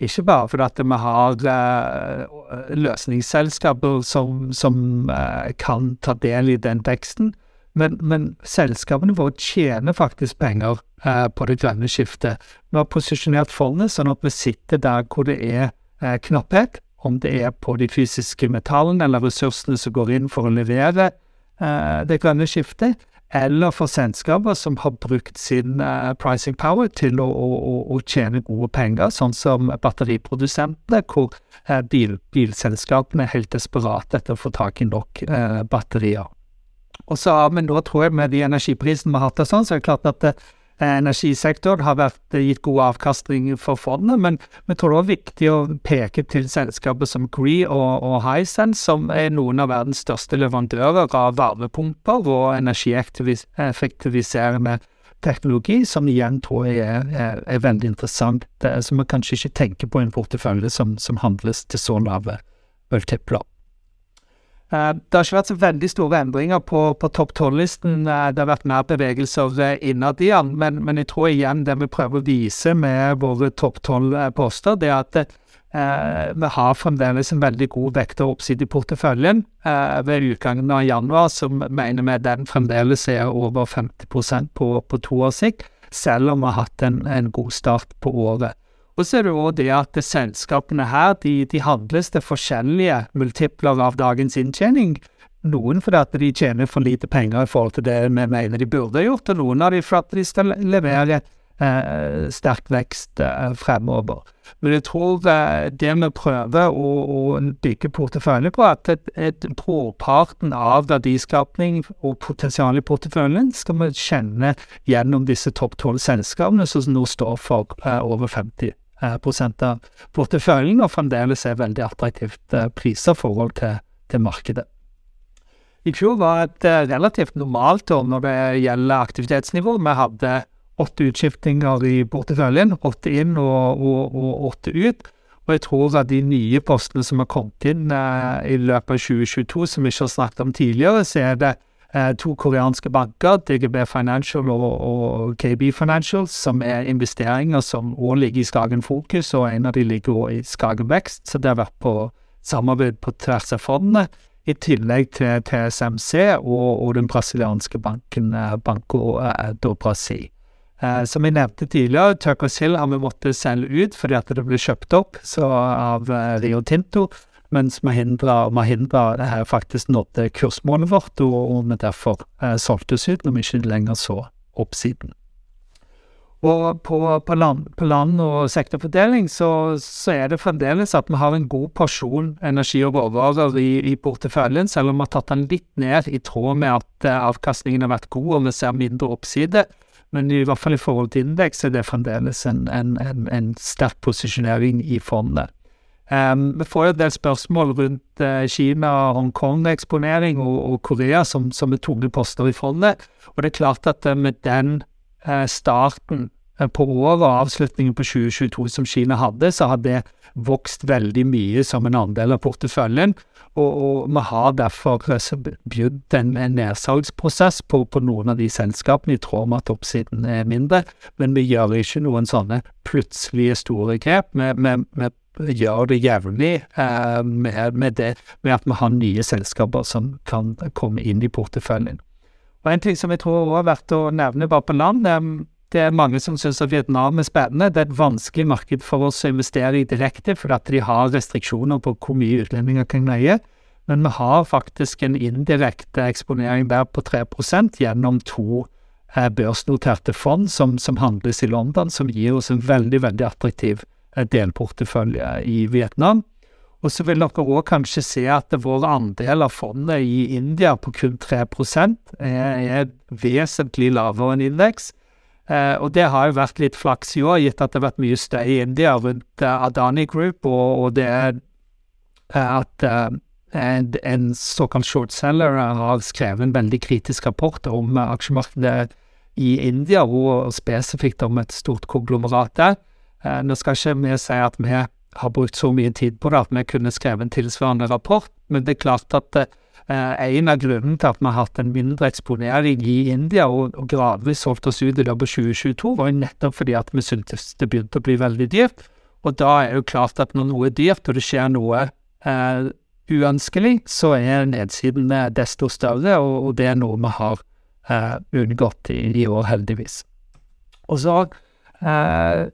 Ikke 0.00 0.22
bare 0.22 0.48
fordi 0.48 0.62
at 0.62 0.80
vi 0.80 0.96
har 1.04 1.36
eh, 1.52 2.74
løsningsselskaper 2.74 4.00
som, 4.02 4.52
som 4.52 5.10
eh, 5.10 5.52
kan 5.58 5.96
ta 6.00 6.14
del 6.14 6.48
i 6.48 6.56
den 6.56 6.80
veksten, 6.86 7.34
men, 7.74 7.98
men, 8.02 8.26
selskapene 8.46 9.16
våre 9.18 9.34
tjener 9.40 9.96
faktisk 9.96 10.38
penger 10.38 10.78
eh, 11.04 11.26
på 11.28 11.46
det 11.50 11.58
grønne 11.62 11.88
skiftet. 11.90 12.42
Vi 12.70 12.78
har 12.78 12.86
posisjonert 12.90 13.52
fondet 13.52 13.94
sånn 13.94 14.12
at 14.12 14.22
vi 14.22 14.32
sitter 14.34 14.80
der 14.82 15.06
hvor 15.10 15.26
det 15.28 15.40
er 15.42 15.72
eh, 16.00 16.18
knapphet, 16.22 16.80
om 17.04 17.18
det 17.20 17.34
er 17.42 17.50
på 17.50 17.76
de 17.76 17.88
fysiske 17.90 18.48
metallene 18.48 19.04
eller 19.04 19.26
ressursene 19.26 19.76
som 19.76 19.92
går 19.92 20.14
inn 20.14 20.30
for 20.32 20.48
å 20.48 20.54
levere 20.54 21.10
eh, 21.10 22.00
det 22.08 22.22
grønne 22.22 22.46
skiftet, 22.48 22.96
eller 23.34 23.74
for 23.74 23.90
selskaper 23.90 24.54
som 24.54 24.76
har 24.78 24.94
brukt 25.02 25.38
sin 25.38 25.80
uh, 25.82 26.12
pricing 26.14 26.54
power 26.54 26.86
til 26.86 27.18
å, 27.18 27.26
å, 27.26 27.72
å, 27.90 27.98
tjene 28.06 28.44
gode 28.46 28.68
penger, 28.76 29.10
sånn 29.10 29.34
som 29.34 29.72
batteriprodusentene, 29.82 31.02
hvor 31.10 31.34
uh, 31.66 31.80
bil, 31.90 32.20
bilselskapene 32.36 33.26
er 33.26 33.32
helt 33.34 33.50
desperate 33.50 34.20
etter 34.20 34.36
å 34.36 34.38
få 34.38 34.54
tak 34.54 34.84
i 34.84 34.86
nok 34.86 35.24
uh, 35.26 35.64
batterier. 35.66 36.30
Og 37.06 37.18
så 37.20 37.32
men 37.52 37.66
da 37.68 37.80
tror 37.84 38.02
jeg, 38.06 38.12
med 38.16 38.30
de 38.32 38.40
energiprisene 38.46 39.12
vi 39.12 39.18
har 39.18 39.24
hatt, 39.28 39.40
og 39.42 39.46
sånn, 39.48 39.64
så 39.66 39.70
er 39.74 39.78
det 39.80 39.88
klart 39.88 40.06
at 40.08 40.20
eh, 40.30 40.34
energisektoren 40.80 41.84
har 41.84 41.96
vært, 42.00 42.34
eh, 42.34 42.46
gitt 42.48 42.62
god 42.64 42.80
avkastning 42.88 43.44
for 43.60 43.76
fondet, 43.80 44.18
men 44.20 44.34
vi 44.68 44.74
tror 44.74 44.90
det 44.94 45.00
er 45.02 45.12
viktig 45.12 45.46
å 45.52 45.78
peke 45.84 46.22
til 46.32 46.44
selskaper 46.50 47.06
som 47.10 47.28
Gree 47.28 47.68
og, 47.68 48.02
og 48.02 48.22
Hisense, 48.24 48.80
som 48.80 49.10
er 49.12 49.30
noen 49.34 49.60
av 49.60 49.68
verdens 49.72 50.02
største 50.06 50.36
leverandører 50.40 51.06
av 51.12 51.36
varmepumper 51.40 52.18
og 52.24 52.56
energieffektiviserende 52.56 54.74
teknologi, 55.24 55.84
som 55.88 56.08
igjen 56.08 56.40
tror 56.44 56.66
jeg 56.68 56.78
er, 56.84 57.02
er, 57.16 57.40
er 57.48 57.64
veldig 57.64 57.88
interessant, 57.94 58.42
som 58.84 58.98
vi 59.00 59.04
kanskje 59.08 59.34
ikke 59.38 59.58
tenker 59.60 59.86
på 59.88 59.96
i 60.00 60.04
en 60.04 60.12
portefølje 60.12 60.68
som, 60.72 60.88
som 61.00 61.16
handles 61.24 61.58
til 61.64 61.80
så 61.80 61.96
lave 62.02 62.34
multipler. 62.92 63.42
Eh, 64.74 64.90
det 64.96 65.18
har 65.18 65.26
ikke 65.26 65.38
vært 65.38 65.52
så 65.52 65.58
veldig 65.60 65.88
store 65.92 66.20
endringer 66.24 66.62
på, 66.66 66.82
på 66.98 67.10
topp 67.14 67.34
tolv-listen. 67.38 68.02
Eh, 68.08 68.28
det 68.34 68.42
har 68.42 68.50
vært 68.50 68.66
mer 68.68 68.86
bevegelser 68.88 69.60
eh, 69.62 69.76
innad 69.90 70.22
i 70.24 70.32
den, 70.32 70.54
men, 70.58 70.80
men, 70.86 70.98
jeg 71.00 71.10
tror 71.12 71.30
igjen 71.30 71.64
det 71.68 71.76
vi 71.82 71.90
prøver 71.90 72.20
å 72.20 72.26
vise 72.26 72.74
med 72.78 73.20
våre 73.22 73.52
topp 73.54 73.82
tolv-poster, 73.86 74.78
det 74.80 74.90
er 74.90 74.96
at 74.96 75.20
eh, 75.20 76.32
vi 76.34 76.50
har 76.56 76.80
fremdeles 76.80 77.30
en 77.34 77.44
veldig 77.44 77.68
god 77.76 78.00
vekt 78.00 78.24
og 78.24 78.38
oppside 78.38 78.66
i 78.66 78.72
porteføljen. 78.74 79.44
Eh, 79.68 80.00
ved 80.08 80.26
utgangen 80.32 80.72
av 80.74 80.82
januar 80.88 81.30
så 81.34 81.50
mener 81.52 82.08
vi 82.08 82.18
den 82.24 82.50
fremdeles 82.50 83.06
er 83.12 83.30
over 83.30 83.68
50 83.70 84.50
på, 84.54 84.74
på 84.80 85.02
to 85.06 85.22
års 85.28 85.44
sikt, 85.44 85.68
selv 85.94 86.34
om 86.34 86.42
vi 86.42 86.50
har 86.50 86.64
hatt 86.64 86.82
en, 86.88 87.04
en 87.06 87.30
god 87.30 87.54
start 87.54 87.94
på 88.02 88.10
året. 88.26 88.58
Og 88.94 89.06
så 89.06 89.18
er 89.18 89.26
det 89.26 89.32
jo 89.34 89.50
det 89.50 89.70
at 89.74 89.98
selskapene 90.06 90.86
her 90.86 91.16
de, 91.22 91.42
de 91.50 91.62
handles 91.64 92.12
til 92.14 92.22
forskjellige 92.22 93.00
multipler 93.18 93.80
av 93.82 93.98
dagens 93.98 94.38
inntjening. 94.38 94.94
Noen 95.44 95.82
fordi 95.84 95.98
at 96.00 96.14
de 96.20 96.32
tjener 96.32 96.70
for 96.70 96.84
lite 96.84 97.10
penger 97.10 97.42
i 97.42 97.50
forhold 97.50 97.74
til 97.76 97.84
det 97.88 98.00
vi 98.06 98.26
mener 98.26 98.58
de 98.58 98.70
burde 98.70 99.02
gjort, 99.02 99.28
og 99.28 99.40
noen 99.40 99.64
av 99.66 99.74
de 99.74 99.82
for 99.84 100.06
de 100.14 100.22
skal 100.24 100.54
levere 100.62 101.18
eh, 101.58 102.30
sterk 102.32 102.70
vekst 102.70 103.20
eh, 103.20 103.50
fremover. 103.58 104.22
Men 104.62 104.76
jeg 104.76 104.84
tror 104.86 105.26
eh, 105.28 105.66
det 105.74 105.90
vi 106.00 106.10
prøver 106.14 106.70
å, 106.70 106.92
å 107.18 107.42
bygge 107.66 107.90
portefølje 107.98 108.54
på, 108.54 108.64
at 108.64 108.92
et, 108.94 109.10
et 109.16 109.48
brorparten 109.58 110.54
av 110.56 110.86
verdiskapning 110.92 111.82
og 111.98 112.16
potensial 112.24 112.78
i 112.78 112.86
porteføljen 112.86 113.50
skal 113.58 113.82
vi 113.82 113.90
kjenne 113.90 114.54
gjennom 114.88 115.26
disse 115.28 115.52
topp 115.52 115.76
tolv 115.82 116.00
selskapene, 116.00 116.64
som 116.64 116.88
nå 116.94 117.04
står 117.10 117.36
for 117.42 117.76
eh, 117.82 118.00
over 118.00 118.30
50 118.30 118.72
Eh, 118.72 118.83
prosent 119.24 119.62
av 119.64 119.82
porteføljen, 120.16 120.82
og 120.84 120.92
fremdeles 120.92 121.46
er 121.48 121.58
veldig 121.60 121.84
attraktivt 121.86 122.56
priser 122.76 123.16
i 123.16 123.20
forhold 123.20 123.56
til, 123.60 123.80
til 124.10 124.24
markedet. 124.24 124.66
I 125.84 125.92
fjor 125.92 126.16
var 126.20 126.46
et 126.46 126.64
eh, 126.64 126.86
relativt 126.88 127.36
normalt 127.36 127.90
år 127.92 128.06
når 128.08 128.22
det 128.24 128.36
gjelder 128.64 129.02
aktivitetsnivå. 129.04 129.76
Vi 129.84 129.96
hadde 129.98 130.36
åtte 130.80 131.08
utskiftinger 131.10 131.84
i 131.86 131.98
porteføljen, 132.08 132.72
åtte 132.80 133.12
inn 133.12 133.36
og, 133.40 133.84
og, 133.84 134.16
og 134.16 134.48
åtte 134.50 134.72
ut. 134.72 135.10
Og 135.44 135.52
jeg 135.52 135.62
tror 135.66 135.98
at 136.00 136.08
de 136.08 136.22
nye 136.24 136.62
postene 136.64 137.04
som 137.04 137.20
har 137.20 137.28
kommet 137.28 137.68
inn 137.68 137.92
eh, 137.92 138.54
i 138.54 138.56
løpet 138.56 138.96
av 138.96 139.04
2022, 139.04 139.68
som 139.74 139.84
vi 139.84 139.92
ikke 139.92 140.06
har 140.06 140.14
snakket 140.16 140.44
om 140.46 140.56
tidligere, 140.56 141.04
så 141.04 141.24
er 141.28 141.40
det 141.42 141.54
Eh, 141.54 141.73
to 142.18 142.32
koreanske 142.34 142.90
banker, 142.90 143.36
DGB 143.46 143.84
Financial 143.86 144.48
og, 144.50 144.64
og, 144.80 145.36
KB 145.38 145.68
Financial, 145.70 146.26
som 146.26 146.62
er 146.62 146.88
investeringer 146.90 147.62
som 147.62 147.92
òg 147.94 148.18
ligger 148.18 148.42
i 148.42 148.48
Skagen 148.48 148.82
Fokus, 148.82 149.30
og 149.38 149.46
en 149.52 149.66
av 149.70 149.76
de 149.76 149.84
ligger 149.86 150.18
òg 150.24 150.40
i 150.40 150.42
Skagen 150.42 150.90
Vekst. 150.90 151.28
Så 151.30 151.38
det 151.38 151.52
har 151.52 151.60
vært 151.60 151.76
på 151.78 151.94
samarbeid 152.42 152.98
på 152.98 153.14
tvers 153.22 153.54
av 153.54 153.62
fondene, 153.62 154.08
i 154.44 154.52
tillegg 154.52 155.14
til 155.16 155.40
TSMC 155.48 156.36
og, 156.36 156.82
og 156.84 156.94
den 156.98 157.08
brasilianske 157.08 157.80
banken 157.80 158.34
eh, 158.36 158.56
Banco 158.60 159.16
eh, 159.22 159.54
do 159.62 159.72
Brasil. 159.74 160.26
Eh, 160.82 161.04
som 161.08 161.24
jeg 161.24 161.36
nevnte 161.36 161.68
tidligere, 161.70 162.18
Turcos 162.20 162.58
Hill 162.60 162.76
har 162.76 162.90
vi 162.90 163.00
måttet 163.00 163.38
selge 163.38 163.84
ut 163.84 163.96
fordi 163.96 164.18
at 164.18 164.32
det 164.36 164.44
ble 164.44 164.58
kjøpt 164.60 164.96
opp 164.98 165.20
av 165.40 166.10
eh, 166.10 166.34
Rio 166.44 166.60
Tinto 166.66 167.08
mens 167.54 167.80
Mahindra, 167.86 168.50
Mahindra 168.50 169.14
her 169.22 169.44
faktisk 169.48 169.88
nådde 169.94 170.28
kursmålet 170.34 170.90
vårt, 170.90 171.20
og 171.22 171.68
vi 171.70 171.78
derfor 171.80 172.24
eh, 172.42 172.56
solgte 172.60 172.98
oss 172.98 173.08
ut 173.08 173.24
når 173.24 173.36
vi 173.36 173.44
ikke 173.46 173.68
lenger 173.68 173.98
så 173.98 174.24
oppsiden. 174.54 175.14
Og 176.44 176.82
på, 176.84 176.98
på, 177.24 177.34
land, 177.34 177.70
på 177.78 177.86
land, 177.88 178.18
og 178.20 178.50
sektorfordeling 178.52 179.30
så, 179.32 179.78
så, 179.80 180.12
er 180.12 180.28
det 180.28 180.42
fremdeles 180.42 180.92
at 180.94 181.08
vi 181.08 181.16
har 181.16 181.32
en 181.32 181.46
god 181.48 181.70
porsjon 181.78 182.34
energi 182.44 182.82
og 182.84 182.98
råvarer 182.98 183.56
i, 183.56 183.78
i 183.80 183.94
porteføljen, 183.96 184.68
selv 184.68 184.92
om 184.92 185.00
vi 185.00 185.06
har 185.06 185.12
tatt 185.14 185.32
den 185.32 185.46
litt 185.48 185.68
ned 185.80 186.10
i 186.12 186.20
tråd 186.20 186.60
med 186.60 186.82
at 186.82 187.08
eh, 187.08 187.16
avkastningen 187.30 187.86
har 187.86 187.94
vært 187.94 188.10
god 188.12 188.30
og 188.36 188.46
vi 188.50 188.52
ser 188.58 188.76
mindre 188.76 189.08
oppside. 189.16 189.64
Men 190.12 190.28
i 190.30 190.44
hvert 190.44 190.60
fall 190.60 190.76
i 190.76 190.82
forhold 190.82 191.14
til 191.14 191.24
indeks 191.24 191.64
er 191.64 191.72
det 191.74 191.86
fremdeles 191.88 192.44
en, 192.46 192.66
en, 192.68 192.92
en, 193.00 193.24
en 193.32 193.54
sterk 193.58 193.96
posisjonering 194.04 194.84
i 194.84 195.00
fondet. 195.02 195.48
Um, 196.12 196.58
vi 196.58 196.64
får 196.68 196.84
jo 196.84 196.92
en 196.92 196.98
del 196.98 197.12
spørsmål 197.14 197.70
rundt 197.78 198.20
uh, 198.20 198.44
Kina, 198.52 198.90
Hongkong-eksponering 199.16 200.40
og, 200.42 200.58
og, 200.72 200.82
Korea 200.84 201.22
som, 201.24 201.48
som 201.52 201.72
er 201.72 201.80
tunge 201.80 202.10
poster 202.12 202.50
i 202.50 202.52
fondet. 202.52 203.06
Og 203.32 203.42
det 203.42 203.52
er 203.52 203.58
klart 203.58 203.88
at 203.88 204.04
uh, 204.06 204.16
med 204.16 204.36
den 204.44 204.82
uh, 205.28 205.46
starten 205.48 206.28
på 206.58 206.86
året 206.86 207.22
og 207.22 207.30
avslutningen 207.44 207.94
på 207.94 208.06
2022 208.06 208.68
som 208.70 208.86
Kina 208.86 209.18
hadde, 209.18 209.50
så 209.52 209.72
har 209.72 209.80
det 209.82 210.02
vokst 210.34 210.84
veldig 210.88 211.24
mye 211.26 211.64
som 211.66 211.86
en 211.86 211.96
andel 211.98 212.34
av 212.34 212.42
porteføljen. 212.42 213.14
Og, 213.54 213.70
og 213.86 213.98
vi 214.10 214.22
har 214.30 214.54
derfor 214.58 215.02
begynt 215.64 216.14
en, 216.14 216.36
en 216.36 216.56
nedsalgsprosess 216.58 217.62
på, 217.62 217.84
på, 217.86 218.02
noen 218.02 218.32
av 218.32 218.40
de 218.40 218.48
selskapene, 218.50 219.14
i 219.14 219.22
tråd 219.22 219.50
med 219.50 219.62
at 219.62 219.70
oppsiden 219.70 220.26
er 220.26 220.48
mindre. 220.50 220.82
Men 221.22 221.36
vi 221.38 221.46
gjør 221.46 221.76
ikke 221.78 222.02
noen 222.02 222.26
sånne 222.26 222.62
plutselige 222.86 223.60
store 223.62 223.98
grep. 224.02 224.32
Vi, 224.34 224.50
vi, 224.58 225.10
vi 225.38 225.58
gjør 225.62 225.86
det 225.90 226.02
jevnlig 226.02 226.54
eh, 226.74 227.22
med, 227.22 227.78
med, 227.78 227.94
det, 228.00 228.16
med 228.42 228.58
at 228.58 228.66
vi 228.66 228.80
har 228.80 228.90
nye 228.90 229.22
selskaper 229.22 229.86
som 229.86 230.16
kan 230.26 230.56
komme 230.74 231.02
inn 231.02 231.22
i 231.22 231.30
porteføljen. 231.30 232.02
Og 232.64 232.72
En 232.72 232.80
ting 232.80 232.96
som 232.96 233.12
jeg 233.12 233.20
tror 233.20 233.44
også 233.44 233.60
er 233.60 233.66
verdt 233.68 233.92
å 233.92 234.04
nevne 234.10 234.48
bare 234.48 234.64
på 234.64 234.74
land, 234.74 235.04
det 235.74 235.82
er 235.82 235.94
mange 235.94 236.20
som 236.22 236.36
syns 236.38 236.62
at 236.62 236.70
Vietnam 236.70 237.18
er 237.18 237.26
spennende. 237.26 237.72
Det 237.74 237.80
er 237.82 237.88
et 237.88 237.98
vanskelig 237.98 238.46
marked 238.46 238.84
for 238.86 239.08
oss 239.08 239.24
å 239.26 239.32
investere 239.32 239.80
i 239.80 239.88
direkte, 239.90 240.36
fordi 240.38 240.76
de 240.76 240.84
har 240.86 241.10
restriksjoner 241.10 241.80
på 241.82 241.96
hvor 241.98 242.18
mye 242.20 242.44
utlendinger 242.44 242.86
kan 242.86 243.10
leie. 243.10 243.40
Men 243.90 244.06
vi 244.06 244.14
har 244.16 244.46
faktisk 244.48 245.02
en 245.02 245.18
indirekte 245.18 246.06
eksponering 246.06 246.70
der 246.70 246.86
på 246.86 247.02
3 247.02 247.24
gjennom 247.80 248.20
to 248.24 248.64
eh, 249.16 249.28
børsnoterte 249.28 250.14
fond 250.14 250.48
som, 250.50 250.78
som 250.78 251.02
handles 251.02 251.42
i 251.42 251.50
London, 251.50 251.90
som 251.90 252.08
gir 252.08 252.38
oss 252.38 252.50
en 252.50 252.62
veldig, 252.62 253.02
veldig 253.02 253.26
attraktiv 253.26 253.82
delportefølje 254.14 255.42
i 255.42 255.66
Vietnam. 255.66 256.22
Og 256.84 256.92
så 256.92 257.04
vil 257.08 257.18
dere 257.18 257.42
òg 257.42 257.64
kanskje 257.66 258.02
se 258.04 258.26
at 258.28 258.54
vår 258.60 258.84
andel 258.86 259.42
av 259.42 259.54
fondet 259.56 260.04
i 260.04 260.36
India 260.36 260.76
på 260.76 260.92
kun 260.92 261.16
3 261.18 261.44
er, 262.20 262.60
er 262.60 262.90
vesentlig 263.10 263.90
lavere 263.90 264.36
enn 264.36 264.52
indeks. 264.52 264.92
Eh, 265.44 265.76
og 265.76 265.92
det 265.92 266.06
har 266.08 266.30
jo 266.30 266.38
vært 266.38 266.60
litt 266.62 266.76
flaks 266.78 267.18
i 267.18 267.22
år, 267.24 267.42
gitt 267.44 267.60
at 267.60 267.72
det 267.72 267.80
har 267.80 267.90
vært 267.90 268.00
mye 268.00 268.16
støy 268.16 268.48
i 268.48 268.60
India 268.64 268.94
rundt 268.96 269.44
uh, 269.44 269.66
Adani 269.66 270.06
Group, 270.08 270.46
og, 270.48 270.84
og 270.86 270.94
det 270.96 271.04
er 271.04 271.36
uh, 272.32 272.62
at 272.62 272.86
uh, 272.88 273.12
en, 273.52 273.90
en, 274.00 274.30
såkalt 274.38 274.88
shortseller 274.88 275.58
har 275.78 276.00
skrevet 276.02 276.46
en 276.46 276.54
veldig 276.56 276.80
kritisk 276.86 277.28
rapport 277.28 277.68
om 277.68 277.98
aksjemarkedet 278.00 278.96
i 279.36 279.58
India, 279.68 280.06
og 280.06 280.48
spesifikt 280.54 281.22
om 281.26 281.38
et 281.42 281.52
stort 281.52 281.86
konglomerat 281.90 282.54
der. 282.58 282.74
Nå 283.46 283.54
skal 283.56 283.76
ikke 283.78 283.94
vi 284.02 284.16
si 284.20 284.36
at 284.36 284.58
vi 284.58 284.74
har 284.74 285.30
brukt 285.32 285.56
så 285.56 285.70
mye 285.74 285.92
tid 285.94 286.18
på 286.20 286.30
det 286.30 286.40
at 286.44 286.52
vi 286.54 286.64
kunne 286.70 286.92
skrevet 286.92 287.24
en 287.24 287.32
tilsvarende 287.32 287.88
rapport, 287.90 288.30
men 288.50 288.66
det 288.66 288.74
er 288.74 288.82
klart 288.84 289.16
at 289.16 289.38
eh, 289.92 290.38
en 290.38 290.50
av 290.52 290.60
grunnene 290.62 290.98
til 291.00 291.10
at 291.10 291.20
vi 291.20 291.28
har 291.28 291.36
hatt 291.36 291.60
en 291.60 291.72
mindre 291.74 292.08
eksponering 292.08 292.84
i 292.88 292.98
India 293.12 293.48
og, 293.50 293.76
og 293.78 293.88
gradvis 293.90 294.44
solgt 294.46 294.68
oss 294.70 294.82
ut 294.82 294.98
i 294.98 295.04
løpet 295.04 295.26
av 295.28 295.34
2022, 295.34 295.94
var 296.00 296.14
nettopp 296.16 296.58
fordi 296.60 296.76
at 296.78 296.92
vi 296.94 297.04
syntes 297.04 297.52
det 297.60 297.70
begynte 297.72 298.00
å 298.00 298.06
bli 298.06 298.18
veldig 298.20 298.48
dyrt. 298.52 298.86
Og 299.24 299.36
da 299.40 299.52
er 299.64 299.78
jo 299.78 299.86
klart 299.88 300.20
at 300.20 300.34
når 300.36 300.50
noe 300.50 300.68
er 300.68 300.74
dyrt, 300.76 301.08
og 301.08 301.16
det 301.16 301.24
skjer 301.24 301.48
noe 301.52 301.86
eh, 302.28 302.70
uønskelig, 303.10 303.78
så 303.88 304.14
er 304.18 304.48
nedsiden 304.48 305.12
desto 305.36 305.68
større, 305.72 306.18
og, 306.20 306.50
og 306.50 306.58
det 306.60 306.68
er 306.72 306.80
noe 306.80 306.98
vi 307.00 307.12
har 307.18 307.40
eh, 307.88 308.16
unngått 308.42 308.92
i, 308.92 309.00
i, 309.12 309.26
år, 309.28 309.48
heldigvis. 309.48 310.02
Og 310.92 311.00
så 311.04 311.16
eh, 311.80 312.44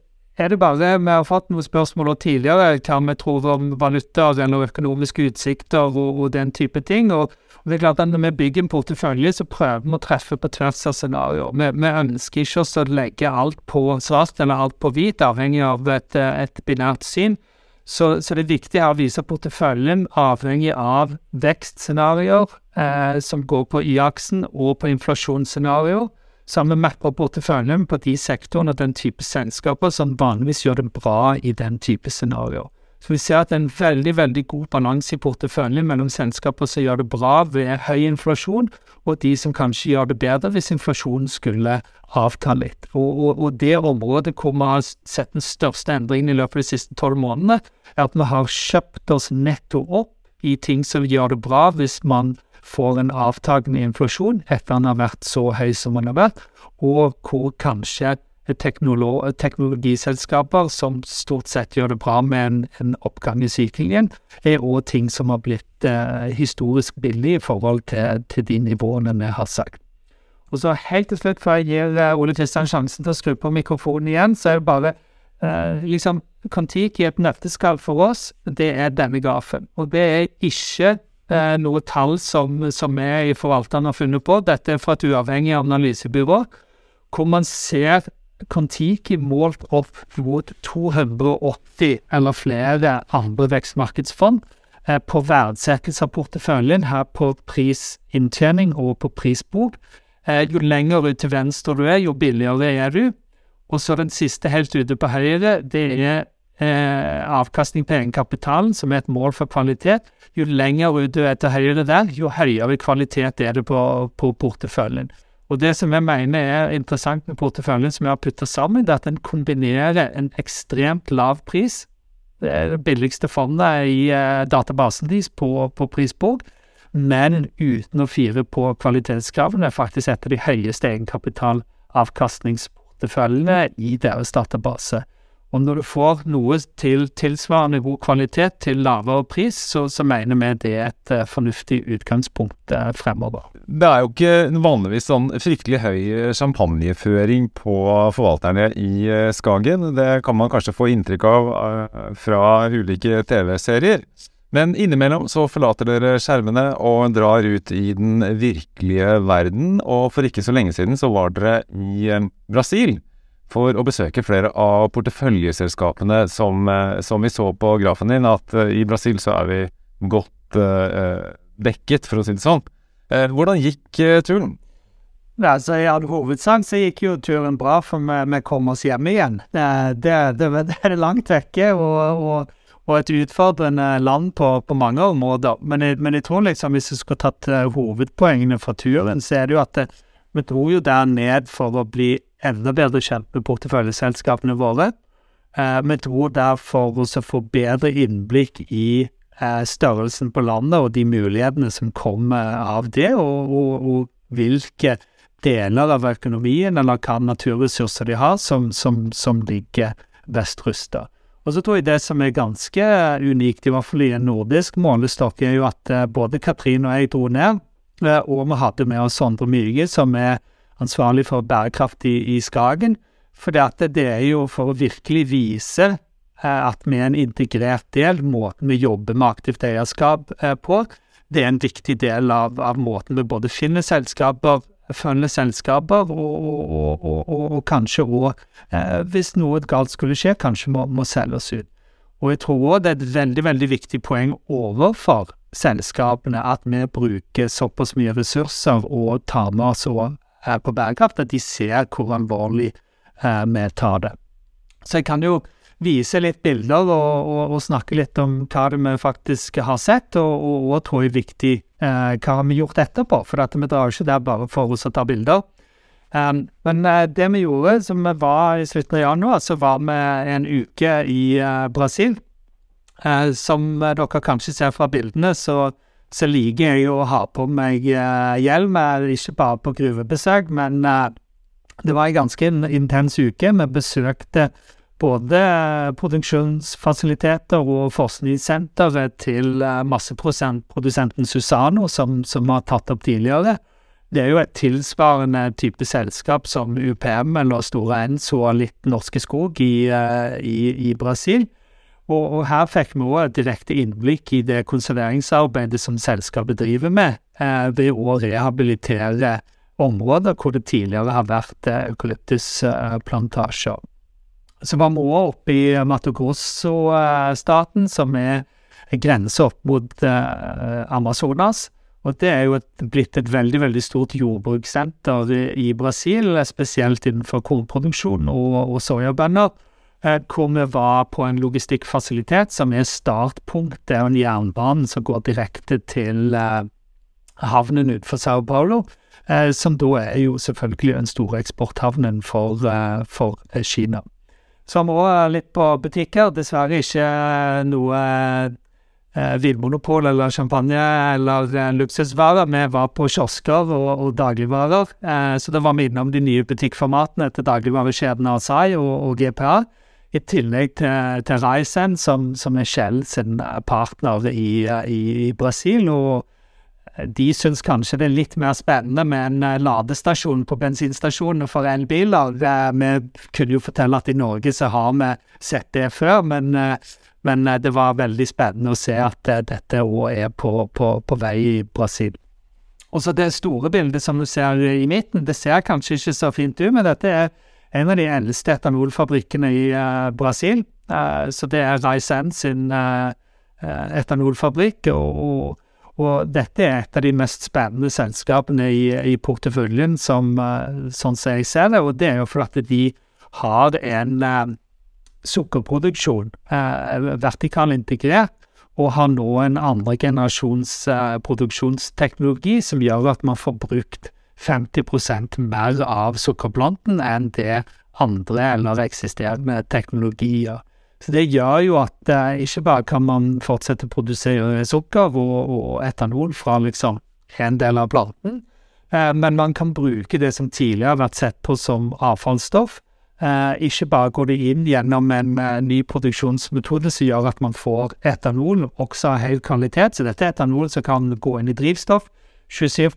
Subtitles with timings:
[0.41, 4.67] er det bare Vi har fått noen spørsmål tidligere hva vi tror om valuta eller
[4.69, 7.13] økonomiske utsikter og, og, den type ting.
[7.13, 10.03] og, og det er klart at Når vi bygger en portefølje, så prøver vi å
[10.03, 11.53] treffe på tvers av scenarioer.
[11.53, 15.63] Vi, vi, ønsker ikke oss å legge alt på svart eller alt på hvit, avhengig
[15.63, 17.37] av et, et binært syn.
[17.85, 23.83] Så, så, det er viktig å vise porteføljen avhengig av vekstscenarioer eh, som går på
[23.83, 26.09] Y-aksen, og på inflasjonsscenarioer
[26.51, 30.81] så har vi mappa porteføljen på de sektorene og den type selskaper som vanligvis gjør
[30.81, 32.67] det bra i den type scenarioer.
[33.01, 36.69] Så vi ser at det er en veldig veldig god balanse i porteføljen mellom selskaper
[36.69, 38.69] som gjør det bra ved høy inflasjon,
[39.07, 41.79] og de som kanskje gjør det bedre hvis inflasjonen skulle
[42.19, 42.91] avta litt.
[42.93, 46.67] Og, og, og, det området hvor vi har sett den største endringen i løpet av
[46.67, 47.61] de siste tolv månedene,
[47.97, 52.01] er at vi har kjøpt oss netto opp i ting som gjør det bra hvis
[52.05, 56.43] man får en avtagende inflasjon etter han har vært så høy som han har vært,
[56.81, 58.17] og hvor kanskje
[58.59, 64.11] teknolog teknologiselskaper som stort sett gjør det bra med en, en oppgang i sykelinjen,
[64.45, 69.15] er òg ting som har blitt eh, historisk billig i forhold til, til, de nivåene
[69.19, 69.83] vi har sagt.
[70.51, 73.37] Og så helt til slutt, før jeg gir eh, Ole Kristian sjansen til å skru
[73.39, 74.95] på mikrofonen igjen, så er det bare
[75.43, 79.69] eh, liksom Kon-Tiki et nøtteskall for oss, det er denne grafen.
[79.77, 80.97] Og det er ikke
[81.31, 84.41] eh, noe tall som, som vi i forvalteren har funnet på.
[84.47, 86.45] Dette er fra et uavhengig analysebyrå,
[87.15, 88.09] hvor man ser
[88.49, 94.41] Kon-Tiki målt opp mot 280 eller flere andre vekstmarkedsfond
[94.89, 99.77] eh, på verdsettelse av porteføljen, her på prisinntjening og på prisbok.
[100.27, 103.05] Eh, jo lenger ut til venstre du er, jo billigere er du.
[103.71, 106.25] Og så den siste helt ute på høyre, det er
[106.63, 110.11] eh, avkastning på egenkapitalen, som er et mål for kvalitet.
[110.37, 114.33] Jo lenger ut du er til høyre der, jo høyere kvalitet er det på, på
[114.33, 115.11] porteføljen.
[115.51, 118.93] Og det som jeg mener er interessant med porteføljen som jeg har putta sammen, det
[118.95, 121.87] er at den kombinerer en ekstremt lav pris,
[122.41, 126.41] det er det billigste fondet i eh, databasen deres på, på prisbok,
[126.93, 134.33] men uten å fire på kvalitetskravene, faktisk et av de høyeste egenkapitalavkastningsporteføljene porteføljene i deres
[134.33, 135.05] database.
[135.51, 140.39] Og når du får noe til tilsvarende god kvalitet til lavere pris, så, så mener
[140.39, 143.49] vi det er et uh, fornuftig utgangspunkt uh, fremover.
[143.67, 146.01] Det er jo ikke vanligvis sånn fryktelig høy
[146.39, 147.77] champagneføring på
[148.15, 149.91] forvalterne i Skagen.
[149.99, 151.55] Det kan man kanskje få inntrykk av
[152.19, 154.07] fra ulike TV-serier.
[154.51, 159.79] Men innimellom så forlater dere skjermene og drar ut i den virkelige verden.
[159.85, 162.99] Og for ikke så lenge siden så var dere i eh, Brasil
[163.51, 168.55] for å besøke flere av porteføljeselskapene som, eh, som vi så på grafen din, at
[168.55, 169.61] eh, i Brasil så er vi
[170.01, 172.63] godt uh, dekket, for å si det sånn.
[173.13, 174.55] Uh, hvordan gikk uh, turen?
[175.41, 178.87] Ja, så I all hovedsak så gikk jo turen bra, for vi, vi kom oss
[178.87, 179.43] hjem igjen.
[179.53, 179.67] Det,
[180.01, 181.75] det, det, det er langt vekke.
[181.77, 182.57] og, og
[182.91, 185.61] og et utfordrende land på, på mange områder.
[185.63, 189.47] Men jeg, men jeg, tror liksom, hvis vi skulle tatt hovedpoengene fra turen, så er
[189.47, 189.79] det jo at
[190.35, 194.91] vi dro jo der ned for å bli enda bedre kjent med porteføljeselskapene våre.
[195.59, 199.09] Uh, vi tror derfor å få bedre innblikk i
[199.43, 204.95] uh, størrelsen på landet og de mulighetene som kommer av det, og, og, og, hvilke
[205.43, 209.97] deler av økonomien eller hva naturressurser de har som, som, som ligger
[210.31, 211.09] best rusta.
[211.49, 212.87] Og så tror jeg det som er ganske
[213.25, 216.95] unikt, i hvert fall i en nordisk målestokk, er jo at eh, både Katrin og
[216.95, 217.63] jeg dro ned,
[218.05, 220.39] eh, og vi hadde med oss Sondre Myge, som er
[220.81, 222.97] ansvarlig for bærekraft i, i Skagen.
[223.33, 228.23] For det, er jo for å virkelig vise eh, at vi er en integrert del,
[228.23, 230.83] måten vi jobber med aktivt eierskap på.
[231.31, 234.61] Det er en viktig del av, av måten vi både finner selskaper,
[234.93, 238.41] følger selskaper, og, og, og, og kanskje òg,
[238.75, 241.69] eh, hvis noe galt skulle skje, kanskje må, må oss ut.
[242.21, 246.85] Og jeg tror òg det er et veldig, veldig viktig poeng overfor selskapene at vi
[246.87, 250.19] bruker såpass mye ressurser og tar med oss òg eh,
[250.65, 252.71] på bærekraft, at de ser hvor alvorlig
[253.23, 254.13] eh, vi tar det.
[254.85, 255.41] Så jeg kan jo
[255.81, 260.17] vise litt bilder og, og, og, snakke litt om hva det vi faktisk har sett,
[260.21, 263.23] og, og, og tror er viktig eh, hva har vi gjort etterpå.
[263.29, 265.45] For vi drar jo ikke der bare for oss å ta bilder.
[266.11, 269.79] Um, men eh, det vi gjorde, som vi var i slutten av januar, så var
[269.85, 269.99] vi
[270.35, 272.19] en uke i uh, Brasil.
[273.01, 275.71] Uh, som dere kanskje ser fra bildene, så,
[276.15, 278.77] så liker jeg å ha på meg eh, hjelm,
[279.15, 281.09] ikke bare på gruvebesøk, men eh,
[281.87, 283.53] det var en ganske intens uke.
[283.53, 284.51] Vi besøkte
[285.01, 285.41] både
[285.97, 293.57] produksjonsfasiliteter og forskningssenteret til eh, masseprodusenten Susano, som, vi har tatt opp tidligere.
[294.11, 299.23] Det er jo et tilsvarende type selskap som UPM eller Store Enso og litt Norske
[299.23, 301.47] Skog i, eh, i, i Brasil.
[302.11, 307.21] Og, og, her fikk vi òg direkte innblikk i det konserveringsarbeidet som selskapet driver med,
[307.39, 309.41] eh, ved å rehabilitere
[309.81, 313.79] områder hvor det tidligere har vært eh, eukalyptusplantasjer.
[314.61, 318.43] Så var vi òg oppe i Mato Grosso-staten, som er
[318.99, 321.71] grense opp mot eh, Amazonas.
[322.09, 327.07] Og det er jo et, blitt et veldig veldig stort jordbrukssenter i, i Brasil, spesielt
[327.07, 329.53] innenfor kornproduksjon og, og soyabønner.
[330.01, 335.77] Hvor vi var på en logistikkfasilitet som er startpunktet av en jernbane som går direkte
[335.93, 336.63] til eh,
[337.37, 338.87] havnen utenfor Sao Paulo.
[339.29, 344.01] Eh, som da er jo selvfølgelig den store eksporthavnen for, eh, for Kina.
[344.65, 346.31] Så vi òg litt på butikker.
[346.33, 347.05] Dessverre ikke
[347.69, 348.01] noe
[349.43, 350.81] vinmonopol eller champagne
[351.15, 352.47] eller luksusvarer.
[352.47, 354.95] Vi var på kiosker og, og dagligvarer,
[355.43, 359.65] så da var vi innom de nye butikkformatene til dagligvarekjedene Asai og, og, GPA.
[360.13, 365.89] I tillegg til, til Ryzen, som, som, er Shell sin partner i, i, i Brasil.
[365.89, 366.27] og
[367.07, 371.69] de syns kanskje det er litt mer spennende med en eh, ladestasjon på bensinstasjonene for
[371.69, 372.35] elbiler.
[372.35, 376.77] Vi kunne jo fortelle at i Norge så har vi sett det før, men, eh,
[377.27, 381.21] men eh, det var veldig spennende å se at dette òg er på, på, på,
[381.21, 382.17] vei i Brasil.
[382.91, 386.33] Og så det store bildet som du ser i midten, det ser kanskje ikke så
[386.35, 387.31] fint ut, men dette er
[387.73, 389.65] en av de eldste etanolfabrikkene i
[390.19, 390.65] Brasil.
[391.31, 392.73] så det er Raisen sin
[393.63, 394.89] etanolfabrikk.
[394.91, 395.59] og, og
[396.01, 400.33] og dette er et av de mest spennende selskapene i, i porteføljen, som,
[400.95, 401.83] sånn som jeg ser det.
[401.85, 402.83] Og det er jo fordi de
[403.43, 404.57] har en
[405.27, 408.33] sukkerproduksjon, uh, vertikal integrert,
[408.81, 410.73] og har nå en andre generasjons
[411.27, 414.09] produksjonsteknologi som gjør at man får brukt
[414.41, 417.63] 50% mer av sukkerplanten enn det
[418.01, 420.63] andre eller eksisterende teknologier
[421.01, 425.37] så det gjør jo at eh, ikke bare kan man fortsette å produsere sukker og,
[425.57, 427.01] og etanol fra liksom
[427.41, 428.43] en del av planten,
[428.93, 432.81] eh, men man kan bruke det som tidligere har vært sett på som avfallsstoff.
[433.21, 437.57] Eh, ikke bare går det inn gjennom en eh, ny produksjonsmetode som gjør at man
[437.57, 441.57] får etanol også av høy kvalitet, så dette er etanol som kan gå inn i
[441.57, 442.11] drivstoff.
[442.51, 442.97] 27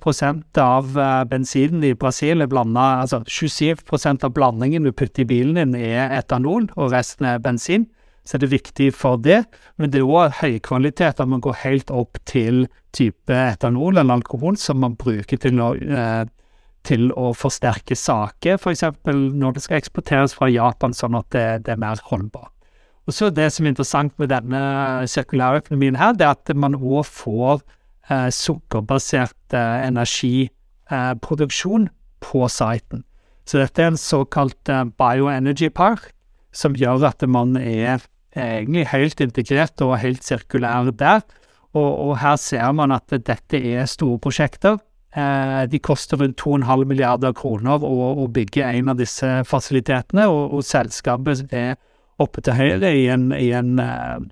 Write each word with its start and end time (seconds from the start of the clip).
av 0.57 0.95
uh, 0.97 1.23
bensinen 1.29 1.83
i 1.85 1.93
Brasil 1.93 2.41
er 2.41 2.49
blanda 2.49 3.03
Altså 3.03 3.19
27% 3.29 4.25
av 4.25 4.33
blandingen 4.33 4.83
du 4.83 4.91
putter 4.91 5.21
i 5.21 5.29
bilen 5.29 5.59
din, 5.59 5.75
er 5.77 6.09
etanol, 6.17 6.71
og 6.73 6.93
resten 6.95 7.29
er 7.29 7.43
bensin 7.43 7.85
så 8.23 8.37
er 8.37 8.43
det 8.43 8.53
viktig 8.53 8.91
for 8.95 9.19
det. 9.19 9.43
Men 9.77 9.91
det 9.91 9.99
er 10.01 10.07
òg 10.07 10.37
høykvalitet, 10.39 11.19
at 11.19 11.29
man 11.29 11.43
går 11.43 11.59
helt 11.63 11.91
opp 11.91 12.19
til 12.29 12.65
type 12.95 13.35
etanol 13.35 13.97
eller 13.97 14.19
alkohol 14.19 14.57
som 14.59 14.79
man 14.83 14.95
bruker 14.99 15.39
til 15.43 15.59
å, 15.59 15.73
eh, 15.75 16.23
til 16.87 17.11
å 17.19 17.31
forsterke 17.35 17.95
saker, 17.95 18.59
f.eks. 18.59 18.83
når 19.05 19.53
det 19.53 19.63
skal 19.63 19.79
eksporteres 19.79 20.35
fra 20.35 20.49
Japan, 20.51 20.95
sånn 20.95 21.19
at 21.19 21.29
det, 21.31 21.47
det 21.67 21.75
er 21.75 21.83
mer 21.83 21.99
holdbart. 22.09 22.51
Og 23.07 23.13
så 23.13 23.29
Det 23.29 23.51
som 23.51 23.65
er 23.65 23.73
interessant 23.73 24.13
med 24.17 24.29
denne 24.29 25.03
sirkulærøkonomien 25.07 25.97
her, 25.99 26.13
det 26.13 26.23
er 26.23 26.37
at 26.37 26.55
man 26.55 26.75
òg 26.75 27.03
får 27.03 27.63
eh, 28.09 28.29
sukkerbasert 28.33 29.53
eh, 29.53 29.87
energiproduksjon 29.87 31.89
på 32.23 32.47
siten. 32.51 33.03
Så 33.45 33.59
dette 33.59 33.83
er 33.83 33.91
en 33.91 33.99
såkalt 33.99 34.71
eh, 34.71 34.85
bioenergy 34.99 35.69
park, 35.69 36.11
som 36.53 36.75
gjør 36.77 37.05
at 37.09 37.23
man 37.27 37.57
er 37.57 38.03
egentlig 38.33 38.87
helt 38.91 39.21
integrert 39.21 39.81
og 39.81 39.99
helt 40.01 40.23
sirkulær 40.25 40.91
der. 40.97 41.21
Og, 41.73 41.89
og, 41.89 42.17
her 42.21 42.35
ser 42.37 42.71
man 42.71 42.93
at 42.93 43.09
dette 43.09 43.57
er 43.57 43.87
store 43.89 44.19
prosjekter. 44.21 44.77
Eh, 45.15 45.63
de 45.69 45.79
koster 45.79 46.21
rundt 46.21 46.41
2,5 46.41 46.85
milliarder 46.89 47.33
kroner 47.37 47.83
å, 47.85 48.13
å, 48.23 48.27
bygge 48.33 48.65
en 48.65 48.93
av 48.93 48.97
disse 48.97 49.27
fasilitetene, 49.45 50.25
og, 50.29 50.55
og 50.57 50.65
selskapet 50.65 51.43
er 51.53 51.75
oppe 52.21 52.41
til 52.45 52.57
høyre 52.57 52.93
i 52.97 53.05
en, 53.13 53.27
i 53.37 53.51
en 53.53 53.77
eh, 53.81 54.15
eh 54.17 54.31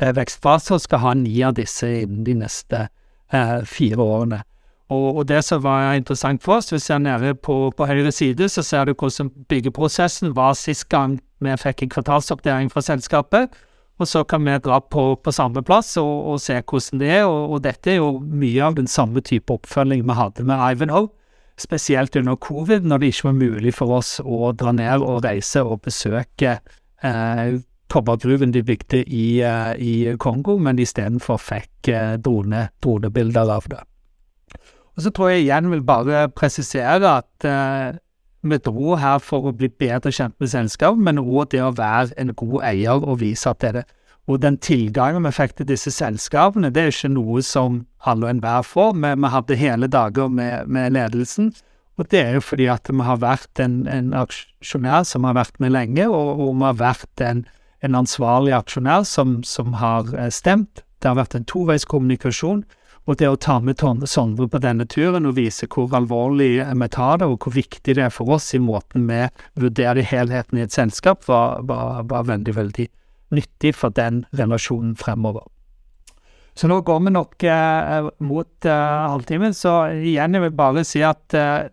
vekstfase 0.00 0.74
og 0.76 0.84
skal 0.84 1.02
ha 1.04 1.14
ni 1.14 1.42
av 1.44 1.56
disse 1.58 1.88
innen 2.02 2.24
de 2.24 2.38
neste 2.40 2.86
eh, 3.32 3.60
fire 3.68 4.00
årene. 4.00 4.42
Og, 4.90 5.16
og, 5.16 5.28
det 5.28 5.44
som 5.46 5.62
var 5.62 5.94
interessant 5.94 6.42
for 6.42 6.58
oss, 6.58 6.72
hvis 6.72 6.88
jeg 6.90 6.96
er 6.96 7.04
nede 7.04 7.34
på, 7.38 7.70
på 7.76 7.86
høyre 7.86 8.10
side, 8.12 8.48
så 8.50 8.62
ser 8.66 8.88
du 8.88 8.94
hvordan 8.98 9.30
byggeprosessen 9.48 10.34
var 10.36 10.56
sist 10.58 10.88
gang 10.90 11.20
vi 11.40 11.54
fikk 11.56 11.84
en 11.84 11.92
kvartalsoppdatering 11.94 12.72
fra 12.72 12.82
selskapet. 12.82 13.54
Og 14.00 14.08
så 14.08 14.24
kan 14.24 14.42
vi 14.44 14.56
dra 14.64 14.80
på, 14.80 15.14
på 15.20 15.32
samme 15.32 15.62
plass 15.62 15.92
og, 16.00 16.32
og, 16.32 16.40
se 16.40 16.56
hvordan 16.58 17.00
det 17.02 17.10
er. 17.20 17.24
Og, 17.28 17.54
og, 17.54 17.62
dette 17.64 17.92
er 17.92 18.00
jo 18.00 18.16
mye 18.20 18.64
av 18.64 18.76
den 18.80 18.88
samme 18.90 19.22
type 19.24 19.52
oppfølging 19.52 20.02
vi 20.08 20.16
hadde 20.16 20.46
med 20.48 20.64
Ivanhoe. 20.72 21.10
Spesielt 21.60 22.16
under 22.16 22.38
covid, 22.40 22.86
når 22.88 22.98
det 22.98 23.12
ikke 23.12 23.28
var 23.28 23.36
mulig 23.36 23.74
for 23.76 23.92
oss 23.98 24.14
å 24.24 24.54
dra 24.56 24.72
ned 24.72 25.04
og 25.04 25.20
reise 25.26 25.60
og 25.60 25.82
besøke 25.84 26.56
eh, 27.04 27.60
kobbergruven 27.90 28.54
de 28.54 28.62
bygde 28.62 29.02
i, 29.04 29.40
eh, 29.42 29.72
i 29.76 30.16
Kongo, 30.18 30.56
men 30.58 30.78
istedenfor 30.78 31.40
fikk 31.42 31.90
eh, 31.90 32.16
drone, 32.22 32.68
dronebilder 32.82 33.50
av 33.50 33.66
det. 33.70 33.82
Og 34.96 35.04
så 35.04 35.12
tror 35.14 35.32
jeg 35.32 35.46
igjen 35.46 35.70
vil 35.72 35.82
bare 35.86 36.28
presisere 36.34 37.16
at 37.20 37.46
eh, 37.46 37.98
vi 38.42 38.58
dro 38.64 38.96
her 38.96 39.20
for 39.22 39.48
å 39.48 39.54
bli 39.56 39.68
bedre 39.68 40.12
kjent 40.12 40.36
med 40.40 40.52
selskapet, 40.52 41.00
men 41.00 41.20
òg 41.20 41.50
det 41.52 41.62
å 41.64 41.74
være 41.76 42.14
en 42.20 42.34
god 42.36 42.62
eier 42.72 43.00
og 43.00 43.20
vise 43.20 43.50
at 43.50 43.60
det 43.60 43.68
er 43.68 43.80
det. 43.80 43.86
Og 44.30 44.38
den 44.42 44.58
tilgangen 44.62 45.24
vi 45.26 45.32
fikk 45.34 45.56
til 45.58 45.68
disse 45.72 45.90
selskapene, 45.90 46.70
det 46.70 46.82
er 46.82 46.92
ikke 46.92 47.10
noe 47.12 47.42
som 47.42 47.84
alle 48.06 48.28
og 48.28 48.34
enhver 48.34 48.66
får. 48.66 48.92
Vi, 48.94 49.12
vi 49.24 49.32
hadde 49.34 49.58
hele 49.58 49.88
dager 49.90 50.28
med, 50.30 50.68
med, 50.70 50.94
ledelsen, 50.94 51.52
og 51.98 52.08
det 52.12 52.20
er 52.20 52.36
jo 52.38 52.44
fordi 52.44 52.68
at 52.72 52.88
vi 52.88 53.04
har 53.04 53.18
vært 53.20 53.60
en, 53.60 53.82
en 53.90 54.12
aksjonær 54.16 55.04
som 55.08 55.26
har 55.28 55.36
vært 55.36 55.58
med 55.60 55.74
lenge, 55.74 56.06
og, 56.08 56.40
og 56.40 56.54
vi 56.54 56.68
har 56.68 56.78
vært 56.80 57.24
en, 57.26 57.42
en 57.80 57.96
ansvarlig 57.98 58.54
aksjonær 58.56 59.06
som, 59.08 59.40
som, 59.46 59.74
har 59.80 60.10
eh, 60.16 60.30
stemt. 60.30 60.84
Det 61.00 61.08
har 61.08 61.18
vært 61.18 61.36
en 61.38 61.48
toveis 61.48 61.86
kommunikasjon. 61.88 62.64
Og 63.08 63.16
det 63.18 63.30
å 63.30 63.38
ta 63.40 63.56
med 63.64 63.80
Sondre 64.06 64.46
på 64.52 64.60
denne 64.62 64.84
turen 64.86 65.26
og 65.26 65.38
vise 65.38 65.66
hvor 65.72 65.94
alvorlig 65.96 66.60
vi 66.60 66.88
tar 66.92 67.18
det, 67.18 67.26
og 67.26 67.40
hvor 67.42 67.56
viktig 67.56 67.96
det 67.96 68.04
er 68.04 68.12
for 68.12 68.36
oss 68.36 68.52
i 68.54 68.60
måten 68.60 69.08
vi 69.08 69.24
vurderer 69.58 70.04
helheten 70.04 70.60
i 70.60 70.66
et 70.66 70.76
selskap, 70.76 71.24
var, 71.26 71.64
var, 71.66 72.04
var 72.10 72.28
veldig, 72.28 72.54
veldig 72.54 72.86
nyttig 73.34 73.72
for 73.74 73.96
den 73.96 74.24
relasjonen 74.36 74.94
fremover. 75.00 75.48
Så 76.54 76.68
nå 76.68 76.80
går 76.84 77.02
vi 77.06 77.12
nok 77.14 77.44
eh, 77.48 78.08
mot 78.26 78.68
eh, 78.68 79.10
halvtimen, 79.10 79.54
så 79.56 79.88
igjen 79.96 80.36
jeg 80.36 80.44
vil 80.44 80.56
bare 80.58 80.84
si 80.84 81.02
at 81.06 81.36
eh, 81.38 81.70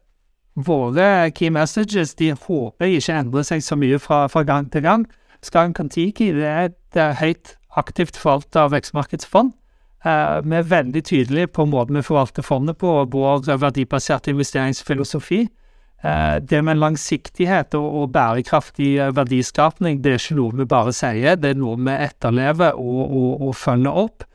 våre 0.57 1.29
key 1.35 1.51
messages 1.53 2.15
de 2.17 2.31
håper 2.33 2.95
ikke 2.97 3.17
endrer 3.19 3.45
seg 3.45 3.65
så 3.65 3.77
mye 3.77 3.99
fra, 4.01 4.25
fra 4.31 4.45
gang 4.47 4.69
til 4.73 4.85
gang. 4.85 5.03
Skagen 5.45 5.75
Kantiki 5.77 6.31
det 6.35 6.47
er 6.47 6.69
et 6.71 7.01
høyt 7.21 7.55
aktivt 7.77 8.17
forvalta 8.17 8.67
vekstmarkedsfond. 8.73 9.53
Uh, 10.05 10.39
vi 10.45 10.55
er 10.59 10.67
veldig 10.69 11.03
tydelige 11.03 11.49
på 11.51 11.65
måten 11.67 11.97
vi 11.97 12.05
forvalter 12.05 12.45
fondet 12.45 12.77
på, 12.79 12.89
og 13.01 13.13
vår 13.13 13.47
verdibaserte 13.59 14.31
investeringsfilosofi. 14.33 15.47
Uh, 16.05 16.37
det 16.37 16.61
med 16.63 16.77
langsiktighet 16.77 17.73
og, 17.75 18.11
bærekraftig 18.13 18.91
uh, 19.01 19.11
verdiskapning, 19.17 20.03
det 20.03 20.13
er 20.13 20.21
ikke 20.21 20.37
noe 20.37 20.57
vi 20.61 20.67
bare 20.69 20.93
sier, 20.93 21.35
det 21.35 21.55
er 21.55 21.59
noe 21.59 21.77
vi 21.81 21.95
etterlever 21.95 22.77
og, 22.77 23.01
og, 23.07 23.47
og 23.49 23.55
følger 23.57 24.01
opp. 24.05 24.27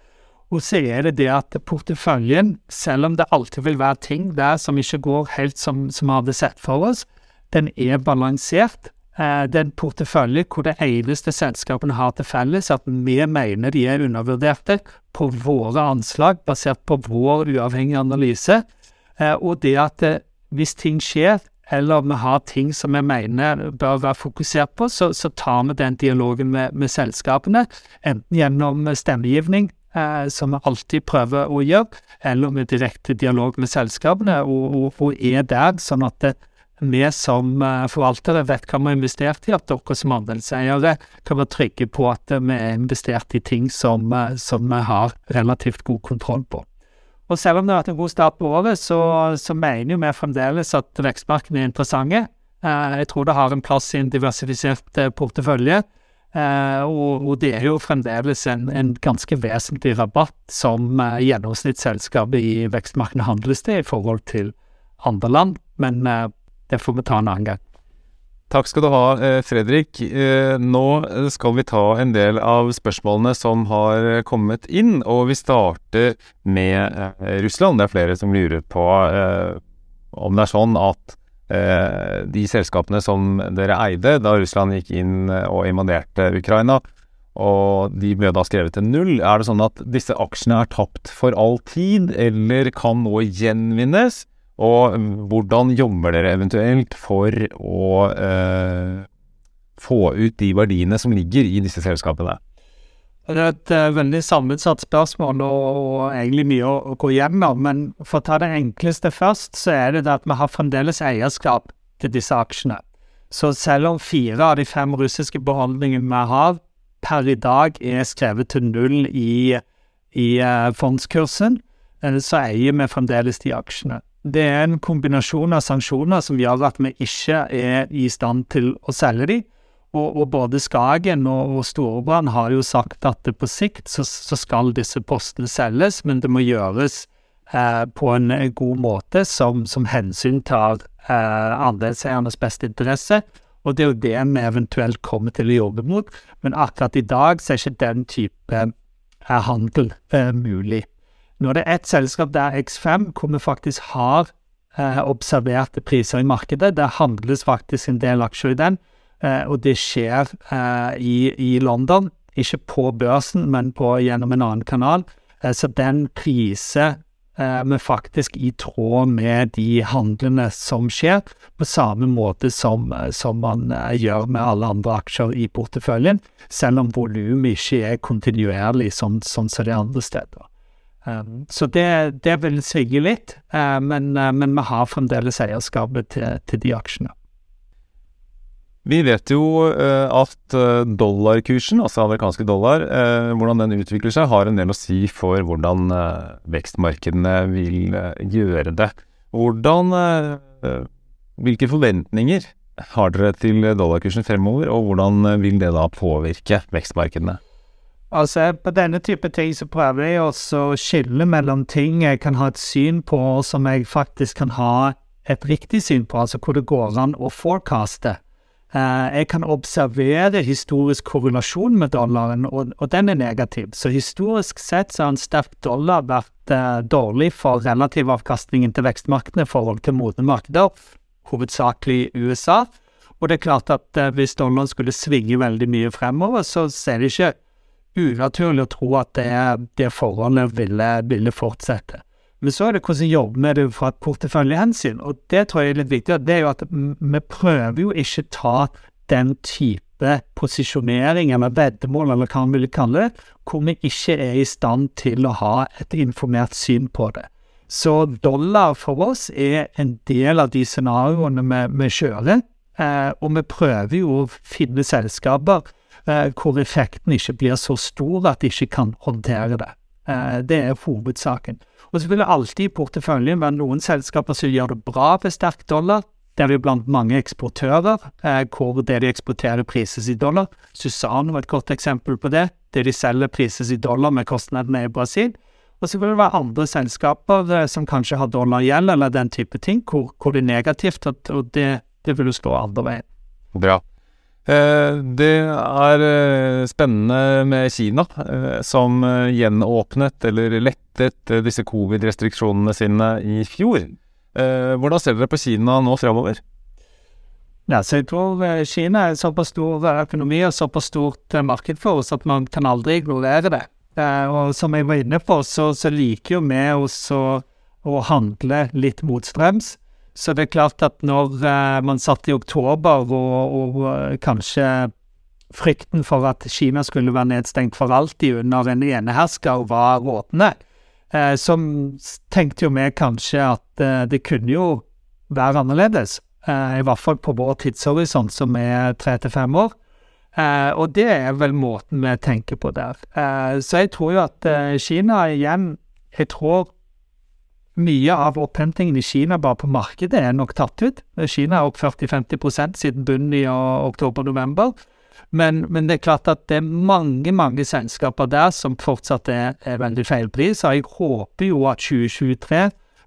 Og 0.53 0.61
så 0.61 0.83
er 0.85 1.07
det 1.07 1.15
det 1.23 1.31
at 1.33 1.57
porteføljen, 1.65 2.59
selv 2.69 3.09
om 3.09 3.15
det 3.17 3.31
alltid 3.33 3.65
vil 3.65 3.79
være 3.81 4.03
ting 4.05 4.33
der 4.37 4.59
som 4.61 4.77
ikke 4.79 5.01
går 5.07 5.31
helt 5.39 5.59
som 5.59 5.87
vi 5.89 6.11
hadde 6.11 6.35
sett 6.37 6.61
for 6.61 6.91
oss, 6.91 7.07
den 7.55 7.71
er 7.77 8.03
balansert. 8.03 8.91
Eh, 9.19 9.45
det 9.45 9.59
er 9.59 9.67
en 9.67 9.77
portefølje 9.77 10.45
hvor 10.49 10.65
det 10.65 10.79
eneste 10.81 11.33
selskapene 11.33 11.97
har 11.99 12.15
til 12.17 12.25
felles, 12.25 12.71
at 12.73 12.87
vi 12.87 13.19
mener 13.27 13.71
de 13.71 13.87
er 13.87 14.05
undervurderte 14.05 14.79
på 15.13 15.29
våre 15.45 15.85
anslag, 15.93 16.41
basert 16.47 16.81
på 16.87 16.97
vår 17.09 17.51
uavhengige 17.53 18.01
analyse. 18.01 18.63
Eh, 19.21 19.35
og 19.35 19.63
det 19.63 19.77
at 19.79 20.03
eh, 20.03 20.21
hvis 20.53 20.75
ting 20.75 21.01
skjer, 21.03 21.41
eller 21.73 22.01
vi 22.05 22.17
har 22.21 22.41
ting 22.47 22.73
som 22.75 22.93
vi 22.93 23.01
mener 23.01 23.71
bør 23.71 24.01
være 24.03 24.15
fokusert 24.15 24.75
på, 24.77 24.89
så, 24.89 25.13
så 25.13 25.29
tar 25.29 25.63
vi 25.69 25.77
den 25.79 25.97
dialogen 25.97 26.51
med, 26.53 26.73
med 26.73 26.89
selskapene, 26.89 27.67
enten 28.05 28.37
gjennom 28.37 28.89
stemmegivning, 28.95 29.71
eh, 29.97 30.29
som 30.29 30.53
vi 30.53 30.61
alltid 30.65 31.07
prøver 31.09 31.53
å 31.53 31.63
gjøre, 31.65 32.03
eller 32.25 32.51
med 32.51 32.69
direkte 32.73 33.15
dialog 33.15 33.59
med 33.59 33.69
selskapene, 33.73 34.43
og, 34.43 34.77
og, 34.77 35.01
og 35.01 35.21
er 35.21 35.45
der 35.49 35.81
sånn 35.81 36.05
at 36.09 36.19
det, 36.25 36.35
vi 36.83 37.03
som 37.15 37.55
forvaltere 37.91 38.43
vet 38.49 38.67
hva 38.67 38.81
vi 38.81 38.91
har 38.91 38.99
investert 38.99 39.49
i, 39.49 39.55
at 39.55 39.69
dere 39.71 39.97
som 39.99 40.15
andelseiere 40.17 40.97
kan 41.23 41.39
være 41.39 41.53
trygge 41.55 41.87
på 41.87 42.09
at 42.11 42.35
vi 42.35 42.57
er 42.57 42.75
investert 42.75 43.37
i 43.39 43.41
ting 43.41 43.71
som, 43.71 44.11
som 44.41 44.67
vi 44.71 44.83
har 44.89 45.15
relativt 45.37 45.85
god 45.87 46.03
kontroll 46.03 46.45
på. 46.51 46.65
Og 47.31 47.39
selv 47.39 47.61
om 47.61 47.67
det 47.67 47.73
har 47.73 47.83
vært 47.85 47.95
en 47.95 48.01
god 48.03 48.13
start 48.13 48.39
på 48.41 48.51
året, 48.51 48.79
så, 48.81 49.01
så 49.41 49.55
mener 49.57 50.01
vi 50.01 50.13
fremdeles 50.17 50.75
at 50.77 51.01
vekstmarkedene 51.07 51.63
er 51.63 51.71
interessante. 51.71 52.27
Jeg 52.63 53.09
tror 53.11 53.27
det 53.27 53.37
har 53.39 53.55
en 53.55 53.65
plass 53.65 53.89
i 53.95 54.03
en 54.03 54.11
diversifisert 54.13 55.01
portefølje. 55.17 55.81
Og, 56.33 57.25
og, 57.27 57.33
det 57.43 57.51
er 57.59 57.67
jo 57.67 57.79
fremdeles 57.83 58.47
en, 58.49 58.69
en 58.73 58.95
ganske 59.05 59.37
vesentlig 59.43 59.97
rabatt 59.99 60.37
som 60.53 61.01
gjennomsnittsselskapet 61.21 62.41
i 62.41 62.53
vekstmarkedene 62.73 63.27
handles 63.27 63.65
til 63.67 63.83
i 63.83 63.89
forhold 63.89 64.23
til 64.31 64.53
andre 65.09 65.29
land, 65.33 65.59
men 65.83 66.01
det 66.73 66.81
får 66.81 66.99
vi 66.99 67.05
ta 67.07 67.21
en 67.21 67.29
annen 67.29 67.53
gang. 67.53 67.63
Takk 68.53 68.69
skal 68.69 68.85
du 68.85 68.91
ha, 68.93 69.05
Fredrik. 69.49 69.97
Nå 70.61 70.87
skal 71.33 71.55
vi 71.57 71.65
ta 71.65 71.85
en 72.03 72.11
del 72.13 72.37
av 72.37 72.69
spørsmålene 72.77 73.33
som 73.37 73.65
har 73.71 74.25
kommet 74.29 74.69
inn, 74.69 74.99
og 75.09 75.31
vi 75.31 75.37
starter 75.39 76.19
med 76.45 77.17
Russland. 77.47 77.81
Det 77.81 77.87
er 77.87 77.95
flere 77.95 78.19
som 78.21 78.35
lurer 78.37 78.61
på 78.61 78.85
om 80.13 80.37
det 80.37 80.45
er 80.45 80.53
sånn 80.53 80.77
at 80.77 81.17
Eh, 81.53 82.23
de 82.33 82.47
selskapene 82.49 83.03
som 83.05 83.37
dere 83.53 83.77
eide 83.85 84.17
da 84.23 84.37
Russland 84.41 84.73
gikk 84.79 84.93
inn 85.03 85.29
eh, 85.29 85.45
og 85.51 85.67
invaderte 85.69 86.31
Ukraina, 86.39 86.79
og 87.37 87.93
de 88.01 88.13
ble 88.17 88.31
da 88.33 88.45
skrevet 88.47 88.77
til 88.77 88.87
null. 88.87 89.19
Er 89.21 89.41
det 89.41 89.49
sånn 89.51 89.65
at 89.65 89.83
disse 89.85 90.17
aksjene 90.17 90.63
er 90.63 90.71
tapt 90.73 91.13
for 91.13 91.37
all 91.37 91.59
tid, 91.69 92.13
eller 92.17 92.71
kan 92.77 93.03
nå 93.05 93.25
gjenvinnes? 93.27 94.23
Og 94.61 94.99
mm, 94.99 95.13
hvordan 95.31 95.73
jobber 95.79 96.13
dere 96.15 96.35
eventuelt 96.37 96.95
for 96.99 97.33
å 97.57 98.09
eh, 98.13 99.03
få 99.81 100.01
ut 100.15 100.39
de 100.39 100.53
verdiene 100.57 100.99
som 101.01 101.15
ligger 101.17 101.49
i 101.49 101.63
disse 101.65 101.83
selskapene? 101.85 102.37
Det 103.23 103.39
er 103.39 103.53
et 103.53 103.71
uh, 103.71 103.95
veldig 103.95 104.19
sammensatt 104.25 104.83
spørsmål 104.83 105.45
og, 105.47 105.67
og 105.79 106.01
egentlig 106.09 106.45
mye 106.51 106.67
å, 106.67 106.73
å, 106.91 106.97
gå 106.99 107.13
gjennom. 107.15 107.61
Men 107.63 107.83
for 108.03 108.19
å 108.19 108.27
ta 108.27 108.41
det 108.43 108.51
enkleste 108.57 109.13
først, 109.15 109.55
så 109.57 109.77
er 109.77 109.95
det 109.95 110.05
det 110.09 110.17
at 110.19 110.27
vi 110.27 110.37
har 110.41 110.51
fremdeles 110.51 110.99
eierskap 111.07 111.71
til 112.03 112.11
disse 112.11 112.35
aksjene. 112.35 112.81
Så 113.33 113.53
selv 113.57 113.95
om 113.95 114.03
fire 114.03 114.43
av 114.43 114.59
de 114.59 114.67
fem 114.69 114.97
russiske 114.99 115.41
beholdningene 115.41 116.11
vi 116.11 116.23
har 116.35 116.59
per 117.03 117.31
i 117.31 117.39
dag 117.39 117.79
er 117.81 118.03
skrevet 118.07 118.51
til 118.53 118.67
null 118.75 119.07
i, 119.07 119.55
i 120.19 120.29
uh, 120.43 120.75
fondskursen, 120.75 121.61
uh, 122.03 122.19
så 122.19 122.43
eier 122.51 122.75
vi 122.75 122.91
fremdeles 122.91 123.39
de 123.47 123.55
aksjene. 123.55 124.03
Det 124.23 124.43
er 124.43 124.69
en 124.69 124.79
kombinasjon 124.79 125.55
av 125.57 125.65
sanksjoner 125.67 126.23
som 126.23 126.39
gjør 126.39 126.69
at 126.69 126.79
vi 126.79 126.93
ikke 127.03 127.41
er 127.51 127.91
i 127.91 128.07
stand 128.13 128.47
til 128.55 128.71
å 128.87 128.95
selge 128.95 129.27
de, 129.27 129.39
og, 129.93 130.17
og, 130.17 130.29
både 130.33 130.61
Skagen 130.63 131.27
og, 131.29 131.59
og 131.59 131.67
Storebrand 131.69 132.31
har 132.33 132.53
jo 132.55 132.63
sagt 132.65 133.05
at 133.05 133.29
på 133.29 133.49
sikt 133.51 133.91
så, 133.93 134.05
så, 134.07 134.39
skal 134.41 134.73
disse 134.73 135.03
postene 135.05 135.51
selges, 135.51 136.01
men 136.09 136.23
det 136.25 136.31
må 136.33 136.41
gjøres 136.41 137.03
eh, 137.53 137.85
på 137.93 138.15
en 138.15 138.33
god 138.57 138.81
måte 138.81 139.27
som, 139.29 139.67
som 139.69 139.85
hensyntar 139.91 140.81
eh, 141.11 141.67
andelseiernes 141.69 142.41
beste 142.41 142.71
interesse. 142.71 143.21
Og 143.63 143.77
det 143.77 143.85
er 143.85 143.91
jo 143.91 144.01
det 144.07 144.15
vi 144.33 144.47
eventuelt 144.47 145.03
kommer 145.05 145.35
til 145.35 145.53
å 145.53 145.59
jobbe 145.59 145.85
mot. 145.87 146.09
Men 146.43 146.57
akkurat 146.57 146.97
i 146.97 147.05
dag 147.05 147.43
så 147.43 147.53
er 147.53 147.61
ikke 147.61 147.85
den 147.85 148.07
type 148.09 148.63
eh, 148.63 149.43
handel 149.51 149.93
eh, 150.15 150.33
mulig. 150.33 150.87
Nå 151.43 151.51
er 151.51 151.59
det 151.59 151.67
ett 151.67 151.91
selskap 151.91 152.31
der 152.35 152.55
X5 152.61 153.11
hvor 153.19 153.33
vi 153.33 153.43
faktisk 153.43 153.93
har 153.97 154.31
eh, 154.79 155.03
observerte 155.03 155.83
priser 155.83 156.23
i 156.23 156.29
markedet. 156.29 156.77
Det 156.79 156.97
handles 157.01 157.43
faktisk 157.45 157.91
en 157.91 157.99
del 158.03 158.23
aksjer 158.23 158.55
i 158.55 158.61
den. 158.61 158.79
Eh, 159.23 159.45
og 159.47 159.63
det 159.63 159.77
skjer 159.79 160.31
eh, 160.51 160.99
i, 160.99 161.17
i, 161.39 161.53
London, 161.63 162.11
ikke 162.39 162.59
på 162.67 162.91
børsen, 162.99 163.47
men 163.55 163.71
på, 163.77 163.95
gjennom 164.03 164.35
en 164.35 164.43
annen 164.43 164.67
kanal. 164.67 165.07
Eh, 165.43 165.55
så 165.55 165.71
den 165.71 166.09
priser 166.15 167.01
vi 167.65 167.79
faktisk 167.81 168.35
i 168.37 168.51
tråd 168.61 169.09
med 169.09 169.55
de 169.57 169.81
handlene 169.89 170.51
som 170.53 170.91
skjer, 170.93 171.23
på 171.57 171.65
samme 171.65 172.05
måte 172.07 172.51
som, 172.53 172.93
som 173.09 173.41
man 173.41 173.73
gjør 173.97 174.29
med 174.29 174.43
alle 174.43 174.69
andre 174.77 174.99
aksjer 175.01 175.33
i 175.41 175.49
porteføljen, 175.49 176.21
selv 176.53 176.85
om 176.85 176.93
volumet 176.93 177.57
ikke 177.57 177.81
er 177.89 178.03
kontinuerlig 178.05 178.93
sånn, 178.93 179.23
som, 179.25 179.49
som 179.49 179.65
det 179.65 179.73
andre 179.73 180.05
steder. 180.05 180.52
Um, 181.03 181.47
så 181.51 181.67
det, 181.67 182.23
det 182.23 182.37
vil 182.45 182.61
svinge 182.63 183.01
litt, 183.03 183.35
uh, 183.55 183.81
men, 183.83 184.13
uh, 184.15 184.31
men, 184.31 184.55
vi 184.55 184.63
har 184.69 184.87
fremdeles 184.87 185.41
eierskapet 185.43 186.13
til, 186.15 186.39
til 186.47 186.63
de 186.63 186.77
aksjene. 186.77 187.11
Vi 188.87 188.99
vet 189.07 189.31
jo 189.31 189.63
at 189.71 190.55
dollarkursen, 190.99 191.79
altså 191.85 192.01
amerikanske 192.03 192.43
dollar, 192.49 192.83
hvordan 193.39 193.63
den 193.63 193.77
utvikler 193.77 194.11
seg, 194.11 194.27
har 194.27 194.51
en 194.51 194.59
del 194.59 194.73
å 194.73 194.75
si 194.75 195.05
for 195.07 195.39
hvordan 195.47 195.87
vekstmarkedene 196.51 197.37
vil 197.53 197.95
gjøre 198.27 198.75
det. 198.75 198.89
Hvordan 199.31 199.95
Hvilke 201.47 201.71
forventninger 201.71 202.51
har 202.97 203.15
dere 203.15 203.31
til 203.39 203.63
dollarkursen 203.71 204.27
fremover, 204.27 204.67
og 204.75 204.91
hvordan 204.91 205.31
vil 205.47 205.63
det 205.63 205.71
da 205.79 205.87
påvirke 205.87 206.65
vekstmarkedene? 206.75 207.39
Altså, 208.13 208.53
På 208.65 208.71
denne 208.71 208.99
type 208.99 209.29
ting 209.29 209.55
så 209.57 209.67
prøver 209.67 210.05
jeg 210.05 210.21
også 210.21 210.59
å 210.73 210.77
skille 210.77 211.25
mellom 211.25 211.65
ting 211.65 212.03
jeg 212.03 212.21
kan 212.21 212.37
ha 212.37 212.51
et 212.53 212.61
syn 212.61 213.01
på, 213.03 213.41
som 213.43 213.65
jeg 213.67 213.87
faktisk 213.89 214.43
kan 214.43 214.53
ha 214.59 214.93
et 215.25 215.47
riktig 215.49 215.81
syn 215.87 216.05
på, 216.05 216.19
altså 216.21 216.39
hvor 216.43 216.59
det 216.59 216.67
går 216.69 216.99
an 217.01 217.15
å 217.17 217.31
forecaste. 217.33 218.19
Uh, 218.73 219.09
jeg 219.13 219.29
kan 219.29 219.45
observere 219.45 220.41
historisk 220.45 221.05
korrelasjon 221.05 221.77
med 221.79 221.93
dollaren, 221.93 222.47
og, 222.49 222.73
og, 222.79 222.87
den 222.93 223.09
er 223.13 223.19
negativ. 223.21 223.71
Så 223.77 223.93
historisk 223.93 224.61
sett 224.61 224.93
så 224.93 225.05
har 225.05 225.13
en 225.13 225.21
sterk 225.21 225.53
dollar 225.65 226.05
vært 226.09 226.53
uh, 226.53 226.81
dårlig 226.81 227.31
for 227.37 227.65
relativ 227.65 228.13
avkastningen 228.13 228.73
til 228.73 228.87
vekstmarkedene 228.89 229.45
i 229.45 229.51
forhold 229.51 229.85
til 229.85 229.97
modne 229.97 230.25
markeder, 230.25 230.73
hovedsakelig 231.29 232.11
USA. 232.17 232.65
Og 233.21 233.29
det 233.29 233.39
er 233.39 233.45
klart 233.45 233.73
at 233.73 234.01
uh, 234.01 234.09
hvis 234.17 234.37
dollaren 234.41 234.73
skulle 234.73 234.97
svinge 234.97 235.41
veldig 235.41 235.69
mye 235.69 235.93
fremover, 235.93 236.45
så 236.45 236.69
ser 236.73 237.05
det 237.05 237.13
ikke 237.13 237.35
unaturlig 237.99 238.65
å 238.67 238.73
tro 238.73 238.95
at 239.01 239.13
det, 239.19 239.29
det 239.81 239.91
forholdet 239.93 240.57
ville, 240.59 240.89
ville 241.11 241.35
fortsette. 241.35 242.03
Men 242.43 242.55
så 242.55 242.69
er 242.69 242.75
det 242.75 242.83
hvordan 242.83 243.09
jobber 243.09 243.43
med 243.45 243.59
det 243.59 243.69
fra 243.77 243.93
et 243.93 244.01
porteføljehensyn, 244.03 245.01
og 245.01 245.21
det 245.31 245.45
tror 245.49 245.63
jeg 245.63 245.75
er 245.75 245.79
litt 245.79 245.93
viktig. 245.93 246.19
Det 246.27 246.35
er 246.35 246.41
jo 246.43 246.51
at 246.51 246.65
vi 246.73 247.21
prøver 247.31 247.85
jo 247.85 247.93
ikke 248.03 248.25
ta 248.35 248.57
den 249.13 249.37
type 249.47 250.17
posisjonering 250.35 251.31
eller 251.31 251.55
veddemål, 251.55 252.11
eller 252.11 252.27
hva 252.27 252.43
man 252.43 252.57
vil 252.57 252.67
kalle 252.73 253.05
det, 253.05 253.29
hvor 253.47 253.63
vi 253.63 253.77
ikke 253.87 254.17
er 254.19 254.41
i 254.41 254.49
stand 254.49 254.91
til 254.99 255.29
å 255.29 255.37
ha 255.39 255.55
et 255.79 255.95
informert 255.95 256.57
syn 256.59 256.89
på 256.91 257.13
det. 257.15 257.29
Så 257.73 257.95
dollar 258.25 258.75
for 258.77 258.99
oss 259.07 259.29
er 259.31 259.71
en 259.81 259.95
del 260.11 260.43
av 260.43 260.51
de 260.53 260.65
scenarioene 260.67 261.45
vi, 261.47 261.61
vi 261.79 261.89
kjører, 261.95 262.43
eh, 262.83 263.13
og 263.23 263.37
vi 263.39 263.47
prøver 263.55 263.97
jo 263.97 264.19
å 264.25 264.27
finne 264.43 264.83
selskaper 264.85 265.71
hvor 266.05 266.59
effekten 266.59 267.15
ikke 267.15 267.37
blir 267.41 267.57
så 267.61 267.77
stor 267.79 268.27
at 268.31 268.43
de 268.43 268.51
ikke 268.51 268.71
kan 268.79 268.95
håndtere 269.07 269.59
det. 269.61 269.73
Eh, 270.09 270.39
det 270.43 270.57
er 270.57 270.79
hovedsaken. 270.85 271.61
Og 271.93 272.01
så 272.01 272.09
vil 272.09 272.19
det 272.19 272.27
alltid 272.27 272.65
i 272.65 272.75
porteføljen 272.75 273.43
være 273.43 273.59
noen 273.59 273.83
selskaper 273.83 274.35
som 274.35 274.51
gjør 274.51 274.75
det 274.75 274.83
bra 274.89 275.15
ved 275.23 275.35
sterk 275.35 275.67
dollar. 275.71 276.03
Det 276.35 276.47
er 276.47 276.55
jo 276.55 276.63
blant 276.65 276.89
mange 276.89 277.19
eksportører, 277.21 278.09
eh, 278.25 278.45
hvor 278.49 278.81
det 278.83 279.03
de 279.03 279.11
eksporterer 279.13 279.63
prises 279.63 280.09
i 280.09 280.15
dollar. 280.15 280.49
Susano 280.73 281.35
er 281.35 281.45
et 281.45 281.47
godt 281.47 281.71
eksempel 281.71 282.17
på 282.17 282.33
det. 282.33 282.51
Det 282.73 282.85
de 282.85 282.93
selger 282.93 283.29
prises 283.29 283.71
i 283.71 283.77
dollar 283.77 284.11
med 284.11 284.27
kostnadene 284.27 284.85
i 284.85 284.89
Brasil. 284.89 285.35
Og 285.83 285.89
så 285.89 285.99
vil 285.99 286.15
det 286.15 286.19
være 286.19 286.39
andre 286.41 286.67
selskaper 286.67 287.53
eh, 287.53 287.67
som 287.67 287.87
kanskje 287.87 288.19
har 288.19 288.33
dollargjeld 288.33 288.91
eller 288.91 289.11
den 289.11 289.31
type 289.31 289.59
ting, 289.59 289.85
hvor, 289.91 290.11
hvor 290.19 290.33
det 290.33 290.43
er 290.43 290.51
negativt, 290.51 291.07
og 291.07 291.55
det, 291.55 291.83
det 292.07 292.19
vil 292.19 292.27
jo 292.27 292.33
slå 292.33 292.57
andre 292.57 292.85
veien. 292.85 293.09
Bra. 293.53 293.83
Eh, 294.43 294.97
det 295.15 295.35
er 295.47 296.03
eh, 296.03 296.65
spennende 296.67 297.45
med 297.47 297.71
Kina, 297.71 298.03
eh, 298.27 298.61
som 298.67 299.05
gjenåpnet 299.31 300.25
eller 300.27 300.57
lettet 300.59 301.31
disse 301.47 301.63
covid-restriksjonene 301.65 302.75
sine 302.75 303.13
i 303.23 303.45
fjor. 303.49 303.87
Hvordan 304.33 305.01
ser 305.01 305.13
dere 305.13 305.29
på 305.29 305.37
Kina 305.37 305.75
nå 305.85 305.93
framover? 306.01 306.39
Ja, 307.69 307.83
jeg 307.85 308.07
tror 308.09 308.41
Kina 308.65 309.03
er 309.11 309.19
såpass 309.21 309.51
stor 309.53 309.85
økonomi 309.91 310.39
og 310.47 310.55
såpass 310.57 310.89
stort 310.89 311.37
marked 311.45 311.77
for 311.81 312.01
oss 312.01 312.15
at 312.17 312.25
man 312.25 312.47
kan 312.49 312.65
aldri 312.65 313.03
ignorere 313.03 313.53
det. 313.53 313.61
Og 314.33 314.55
som 314.57 314.73
jeg 314.73 314.89
var 314.89 315.03
inne 315.03 315.21
på, 315.21 315.37
så, 315.45 315.75
så 315.77 315.93
liker 315.93 316.39
jo 316.39 316.41
vi 316.49 316.63
også 316.73 317.21
å 317.85 318.01
handle 318.09 318.63
litt 318.73 319.05
motstrøms. 319.05 319.75
Så 320.15 320.35
det 320.37 320.43
er 320.43 320.53
klart 320.53 320.83
at 320.85 321.01
når 321.03 321.39
eh, 321.41 321.79
man 321.85 321.99
satt 321.99 322.29
i 322.29 322.35
oktober 322.37 323.07
og, 323.09 323.55
og 323.57 323.79
uh, 323.87 324.17
kanskje 324.21 324.91
frykten 325.53 326.05
for 326.05 326.27
at 326.29 326.45
Kina 326.49 326.83
skulle 326.83 327.15
være 327.15 327.31
nedstengt 327.35 327.77
for 327.77 327.93
alltid 327.93 328.41
under 328.43 328.69
en 328.73 328.83
enehersker 328.83 329.67
var 329.69 330.01
rådende, 330.01 330.53
eh, 331.15 331.35
så 331.37 331.57
tenkte 332.33 332.67
jo 332.67 332.73
vi 332.73 332.89
kanskje 332.97 333.45
at 333.53 333.81
eh, 333.85 334.05
det 334.09 334.23
kunne 334.25 334.53
jo 334.53 334.83
være 335.29 335.61
annerledes. 335.65 336.21
eh, 336.49 336.79
i 336.79 336.83
hvert 336.83 336.99
fall 336.99 337.17
på 337.17 337.33
vår 337.33 337.55
tidshorisont, 337.55 338.33
som 338.33 338.57
er 338.57 338.93
tre 338.93 339.19
til 339.19 339.31
fem 339.31 339.55
år. 339.55 339.73
Eh, 340.37 340.73
og 340.73 340.95
det 340.95 341.09
er 341.09 341.33
vel 341.33 341.53
måten 341.53 342.01
vi 342.03 342.17
tenker 342.17 342.57
på 342.57 342.71
der. 342.71 342.97
Eh, 343.15 343.61
så 343.61 343.85
jeg 343.85 343.91
tror 343.93 344.13
jo 344.13 344.21
at 344.25 344.47
eh, 344.47 344.79
Kina 344.79 345.27
igjen 345.29 345.79
Jeg 346.19 346.29
tror 346.29 346.69
mye 347.81 348.15
av 348.15 348.39
opphentingen 348.41 348.97
i 348.97 349.05
Kina 349.05 349.39
bare 349.41 349.61
på 349.63 349.71
markedet 349.71 350.21
er 350.21 350.35
nok 350.37 350.55
tatt 350.59 350.83
ut. 350.83 351.01
Kina 351.27 351.61
er 351.61 351.71
opp 351.71 351.79
40-50 351.81 352.77
siden 352.77 353.07
bunnen 353.09 353.33
i 353.37 353.47
oktober-november. 353.49 354.75
Men, 355.33 355.65
men, 355.73 355.89
det 355.89 355.97
er 355.97 356.05
klart 356.05 356.29
at 356.29 356.45
det 356.51 356.59
er 356.61 356.67
mange 356.67 357.33
mange 357.33 357.65
selskaper 357.65 358.29
der 358.29 358.51
som 358.53 358.77
fortsatt 358.77 359.31
er, 359.33 359.55
er 359.65 359.81
veldig 359.81 360.05
feilpris. 360.05 360.65
Og 360.65 360.77
jeg 360.77 360.89
håper 360.99 361.49
jo 361.49 361.65
at 361.71 361.81
2023 361.81 362.63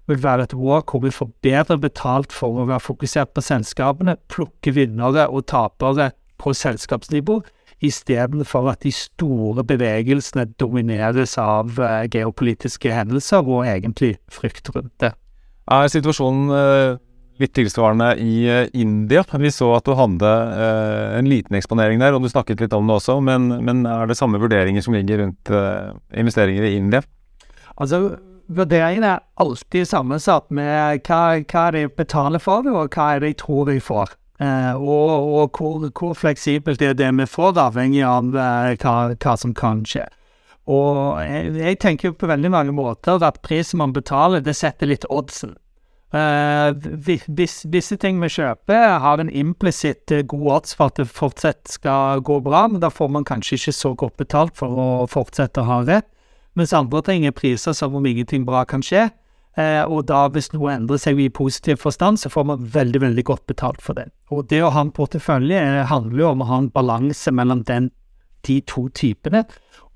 vil 0.06 0.22
være 0.22 0.46
et 0.46 0.54
år 0.54 0.82
hvor 0.86 1.02
vi 1.02 1.14
får 1.14 1.30
bedre 1.42 1.78
betalt 1.82 2.34
for 2.34 2.62
å 2.62 2.66
være 2.66 2.82
fokusert 2.82 3.34
på 3.34 3.44
selskapene, 3.46 4.16
plukke 4.30 4.74
vinnere 4.74 5.28
og 5.30 5.46
tapere 5.50 6.12
på 6.42 6.52
selskapsnivå, 6.54 7.40
istedenfor 7.84 8.70
at 8.72 8.84
de 8.84 8.92
store 8.94 9.64
bevegelsene 9.66 10.46
domineres 10.60 11.36
av 11.40 11.76
uh, 11.80 12.04
geopolitiske 12.10 12.92
hendelser 12.92 13.44
og 13.44 13.66
egentlig 13.66 14.16
frykt 14.32 14.70
rundt 14.74 14.94
det. 15.02 15.12
Er 15.72 15.90
situasjonen 15.92 16.52
uh, 16.52 17.00
litt 17.42 17.52
tilsvarende 17.56 18.12
i 18.22 18.36
uh, 18.48 18.62
India? 18.72 19.24
Vi 19.28 19.52
så 19.52 19.72
at 19.76 19.88
du 19.88 19.96
hadde 19.98 20.30
en 21.18 21.28
liten 21.28 21.58
eksponering 21.58 22.00
der, 22.00 22.16
og 22.16 22.24
du 22.24 22.32
snakket 22.32 22.64
litt 22.64 22.76
om 22.76 22.88
det 22.88 22.96
også, 23.00 23.18
men, 23.20 23.50
men 23.66 23.84
er 23.90 24.08
det 24.08 24.16
samme 24.18 24.40
vurderinger 24.40 24.84
som 24.84 24.96
ligger 24.96 25.24
rundt 25.24 25.52
investeringer 26.16 26.64
i 26.70 26.76
India? 26.80 27.04
Altså, 27.76 28.16
Vurderingen 28.46 29.02
er 29.02 29.24
alltid 29.42 29.88
sammensatt 29.90 30.52
med 30.54 31.02
hva, 31.08 31.40
hva 31.50 31.64
de 31.74 31.88
betaler 31.90 32.38
for 32.38 32.62
og 32.70 32.94
hva 32.94 33.08
de 33.18 33.32
tror 33.34 33.66
de 33.66 33.80
får. 33.82 34.12
Eh, 34.38 34.74
og, 34.76 35.10
og 35.40 35.56
hvor, 35.56 35.88
hvor, 35.96 36.14
fleksibelt 36.14 36.82
er 36.82 36.96
det 36.96 37.08
vi 37.16 37.26
får, 37.26 37.56
avhengig 37.58 38.02
av 38.04 38.34
eh, 38.36 38.72
hva, 38.82 38.96
hva, 39.16 39.36
som 39.40 39.54
kan 39.56 39.84
skje. 39.88 40.04
Og 40.66 41.22
jeg, 41.22 41.54
jeg 41.56 41.78
tenker 41.80 42.16
på 42.18 42.28
veldig 42.28 42.50
mange 42.52 42.74
måter 42.74 43.22
at 43.22 43.40
prisen 43.46 43.80
man 43.80 43.94
betaler, 43.96 44.44
det 44.44 44.56
setter 44.58 44.90
litt 44.90 45.06
oddsen. 45.08 45.54
Uh, 46.14 46.70
vis, 47.02 47.58
visse 47.66 47.96
ting 47.98 48.20
vi 48.22 48.28
kjøper, 48.30 48.98
har 49.02 49.20
en 49.20 49.30
implisitt 49.30 50.12
god 50.30 50.46
odds 50.54 50.76
for 50.78 50.92
at 50.92 51.00
det 51.00 51.08
fortsatt 51.10 51.66
skal 51.68 52.22
gå 52.24 52.38
bra, 52.44 52.62
men 52.70 52.80
da 52.80 52.92
får 52.94 53.10
man 53.12 53.26
kanskje 53.26 53.58
ikke 53.58 53.74
så 53.74 53.92
godt 53.98 54.16
betalt 54.22 54.54
for 54.56 54.80
å 54.80 54.88
fortsette 55.10 55.64
å 55.64 55.68
ha 55.68 55.80
rett. 55.84 56.08
Mens 56.56 56.72
andre 56.72 57.02
ting 57.04 57.26
er 57.28 57.36
priser 57.36 57.74
som 57.76 57.98
om 57.98 58.06
ingenting 58.06 58.46
bra 58.46 58.62
kan 58.64 58.84
skje. 58.86 59.10
Eh, 59.56 59.82
og 59.88 60.04
da, 60.10 60.26
hvis 60.32 60.50
noe 60.52 60.74
endrer 60.74 61.00
seg 61.00 61.20
i 61.22 61.30
positiv 61.32 61.80
forstand, 61.80 62.20
så 62.20 62.28
får 62.32 62.44
man 62.50 62.66
veldig 62.74 63.00
veldig 63.06 63.24
godt 63.24 63.46
betalt 63.48 63.80
for 63.84 63.96
det. 63.96 64.10
Og 64.28 64.44
det 64.50 64.60
å 64.60 64.72
ha 64.74 64.84
en 64.84 64.92
portefølje 64.92 65.62
eh, 65.62 65.86
handler 65.88 66.20
jo 66.20 66.28
om 66.34 66.44
å 66.44 66.50
ha 66.50 66.60
en 66.60 66.70
balanse 66.74 67.32
mellom 67.32 67.64
den, 67.68 67.88
de 68.44 68.60
to 68.68 68.86
typene. 68.92 69.46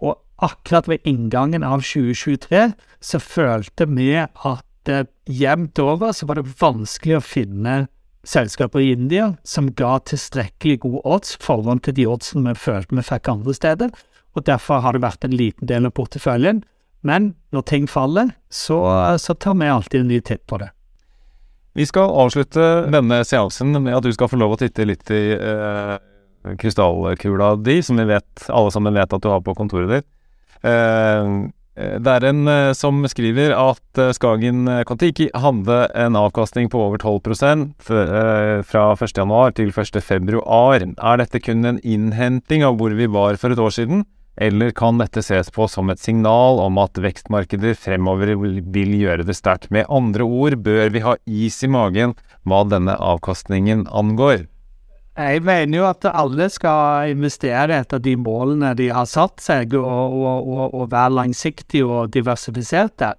Og 0.01 0.17
akkurat 0.41 0.89
ved 0.89 1.05
inngangen 1.09 1.67
av 1.67 1.85
2023 1.85 2.71
så 3.05 3.21
følte 3.21 3.89
vi 3.93 4.15
at 4.25 4.93
eh, 4.93 5.05
jevnt 5.29 5.81
over 5.85 6.17
så 6.17 6.31
var 6.31 6.41
det 6.41 6.57
vanskelig 6.61 7.19
å 7.19 7.25
finne 7.25 7.79
selskaper 8.25 8.81
i 8.81 8.95
India 8.97 9.35
som 9.49 9.71
ga 9.77 9.99
tilstrekkelig 10.09 10.81
gode 10.87 11.05
odds 11.09 11.37
forhånd 11.41 11.85
til 11.85 11.97
de 11.97 12.09
oddsene 12.09 12.53
vi 12.53 12.65
følte 12.65 12.97
vi 12.97 13.05
fikk 13.05 13.29
andre 13.33 13.57
steder. 13.57 13.93
Og 14.37 14.49
derfor 14.49 14.81
har 14.85 14.97
det 14.97 15.05
vært 15.05 15.25
en 15.27 15.37
liten 15.37 15.69
del 15.69 15.89
av 15.89 15.97
porteføljen 15.97 16.65
men 17.07 17.33
når 17.55 17.65
ting 17.69 17.89
faller, 17.89 18.35
så, 18.53 18.81
så 19.19 19.35
tar 19.35 19.57
vi 19.61 19.71
alltid 19.73 20.03
en 20.03 20.13
ny 20.13 20.21
titt 20.21 20.45
på 20.47 20.59
det. 20.61 20.71
Vi 21.79 21.87
skal 21.87 22.11
avslutte 22.25 22.67
denne 22.91 23.23
seansen 23.25 23.73
med 23.79 23.95
at 23.95 24.05
du 24.05 24.13
skal 24.13 24.29
få 24.29 24.41
lov 24.41 24.57
å 24.57 24.61
titte 24.61 24.85
litt 24.89 25.11
i 25.15 25.23
eh, 25.37 25.95
krystallkula 26.59 27.55
di, 27.63 27.79
som 27.87 28.01
vi 28.01 28.09
vet, 28.11 28.45
alle 28.51 28.75
sammen 28.75 28.97
vet 28.97 29.15
at 29.15 29.23
du 29.23 29.31
har 29.31 29.43
på 29.47 29.55
kontoret 29.59 29.93
ditt. 29.95 30.09
Eh, 30.67 31.31
det 31.81 32.13
er 32.13 32.27
en 32.29 32.49
eh, 32.51 32.73
som 32.77 32.99
skriver 33.09 33.55
at 33.57 34.01
eh, 34.01 34.11
Skagen 34.17 34.67
Kon-Tiki 34.89 35.31
hadde 35.39 35.79
en 35.97 36.19
avkastning 36.19 36.69
på 36.73 36.81
over 36.83 37.01
12 37.01 37.31
eh, 37.47 38.61
fra 38.67 38.83
1.1 38.99 39.55
til 39.57 39.71
1.2. 39.73 40.43
Er 40.43 41.21
dette 41.23 41.41
kun 41.41 41.65
en 41.65 41.81
innhenting 41.81 42.67
av 42.67 42.77
hvor 42.81 42.93
vi 42.99 43.07
var 43.09 43.39
for 43.41 43.55
et 43.55 43.63
år 43.63 43.73
siden? 43.79 44.05
Eller 44.41 44.71
kan 44.73 44.97
dette 44.97 45.21
ses 45.21 45.51
på 45.53 45.67
som 45.69 45.91
et 45.93 46.01
signal 46.01 46.63
om 46.65 46.79
at 46.81 46.97
vekstmarkeder 46.97 47.75
fremover 47.77 48.33
vil 48.41 48.95
gjøre 48.97 49.27
det 49.29 49.37
sterkt? 49.37 49.69
Med 49.69 49.85
andre 49.93 50.25
ord, 50.25 50.57
bør 50.65 50.89
vi 50.95 51.03
ha 51.05 51.19
is 51.29 51.59
i 51.63 51.69
magen 51.69 52.15
hva 52.49 52.63
denne 52.65 52.95
avkastningen 52.97 53.85
angår? 53.93 54.47
Jeg 55.21 55.43
mener 55.45 55.77
jo 55.77 55.85
at 55.91 56.07
alle 56.09 56.47
skal 56.49 57.11
investere 57.13 57.83
etter 57.83 58.01
de 58.01 58.15
målene 58.17 58.71
de 58.79 58.87
har 58.95 59.09
satt 59.11 59.43
seg, 59.45 59.75
og, 59.77 60.15
og, 60.17 60.49
og, 60.49 60.63
og 60.79 60.87
være 60.95 61.19
langsiktige 61.19 61.85
og 61.85 62.15
diversifiserte. 62.15 63.11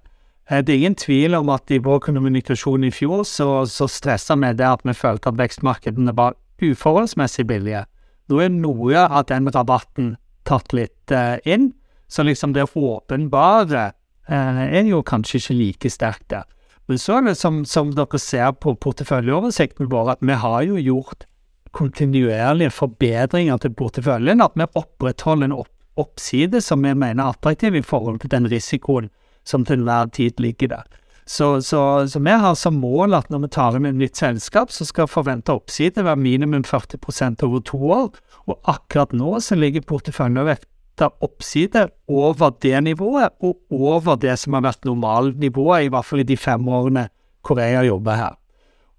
Eh, 0.50 0.64
det 0.64 0.74
er 0.74 0.80
ingen 0.80 0.98
tvil 0.98 1.38
om 1.38 1.52
at 1.54 1.70
i 1.70 1.78
vår 1.84 2.02
kommunikasjon 2.08 2.88
i 2.88 2.90
fjor 2.90 3.22
så, 3.28 3.62
så 3.70 3.86
stressa 3.86 4.34
vi 4.42 4.50
det 4.58 4.66
at 4.66 4.82
vi 4.88 4.96
følte 4.98 5.30
at 5.30 5.38
vekstmarkedene 5.38 6.16
var 6.18 6.34
uforholdsmessig 6.62 7.46
billige. 7.46 7.84
Nå 8.26 8.42
er 8.42 8.50
noe 8.54 9.06
av 9.06 9.28
den 9.30 9.46
rabatten 9.52 10.16
tatt 10.48 10.74
litt 10.76 11.12
eh, 11.14 11.36
inn. 11.44 11.72
Så 12.08 12.24
liksom 12.26 12.52
det 12.52 12.68
åpenbare 12.76 13.84
eh, 14.28 14.62
er 14.68 14.88
jo 14.88 15.02
kanskje 15.02 15.40
ikke 15.40 15.58
like 15.58 15.92
sterkt 15.92 16.28
der. 16.34 16.48
Men 16.90 16.98
så 16.98 17.18
er 17.18 17.28
det 17.30 17.36
som, 17.38 17.62
som 17.64 17.92
dere 17.94 18.18
ser 18.20 18.50
på 18.58 18.74
porteføljeoversikten 18.74 19.90
vår, 19.92 20.16
at 20.16 20.24
vi 20.24 20.38
har 20.42 20.62
jo 20.66 20.80
gjort 20.82 21.26
kontinuerlige 21.72 22.74
forbedringer 22.74 23.62
til 23.62 23.72
porteføljen. 23.78 24.42
At 24.44 24.58
vi 24.58 24.68
opprettholder 24.68 25.48
en 25.48 25.60
opp 25.62 25.70
oppside 26.00 26.62
som 26.64 26.82
vi 26.82 26.94
mener 26.96 27.20
er 27.20 27.34
attraktiv 27.34 27.74
i 27.76 27.84
forhold 27.84 28.22
til 28.22 28.30
den 28.32 28.48
risikoen 28.48 29.10
som 29.44 29.66
til 29.68 29.82
enhver 29.82 30.08
tid 30.16 30.40
ligger 30.40 30.70
der. 30.72 30.86
Så, 31.24 31.60
så, 31.62 32.08
så, 32.08 32.18
vi 32.18 32.30
har 32.30 32.54
som 32.58 32.80
mål 32.82 33.14
at 33.14 33.30
når 33.30 33.44
vi 33.44 33.50
tar 33.54 33.76
inn 33.78 33.86
et 33.86 33.98
nytt 33.98 34.18
selskap, 34.18 34.72
så 34.74 34.86
skal 34.86 35.10
forventa 35.10 35.54
oppside 35.54 36.02
være 36.02 36.18
minimum 36.18 36.64
40 36.66 37.44
over 37.46 37.60
to 37.60 37.78
år. 37.78 38.10
Og 38.50 38.58
akkurat 38.68 39.14
nå 39.14 39.38
så 39.40 39.54
ligger 39.54 39.86
porteføljen 39.86 40.42
vekta 40.48 41.12
oppside 41.22 41.86
over 42.10 42.56
det 42.62 42.80
nivået, 42.82 43.30
og 43.40 43.60
over 43.70 44.16
det 44.16 44.34
som 44.38 44.58
har 44.58 44.66
vært 44.66 44.84
normalnivået, 44.84 45.86
i 45.86 45.92
hvert 45.92 46.08
fall 46.08 46.24
i 46.24 46.26
de 46.26 46.36
fem 46.36 46.68
årene 46.68 47.08
har 47.48 47.84
jobba 47.84 48.16
her. 48.16 48.34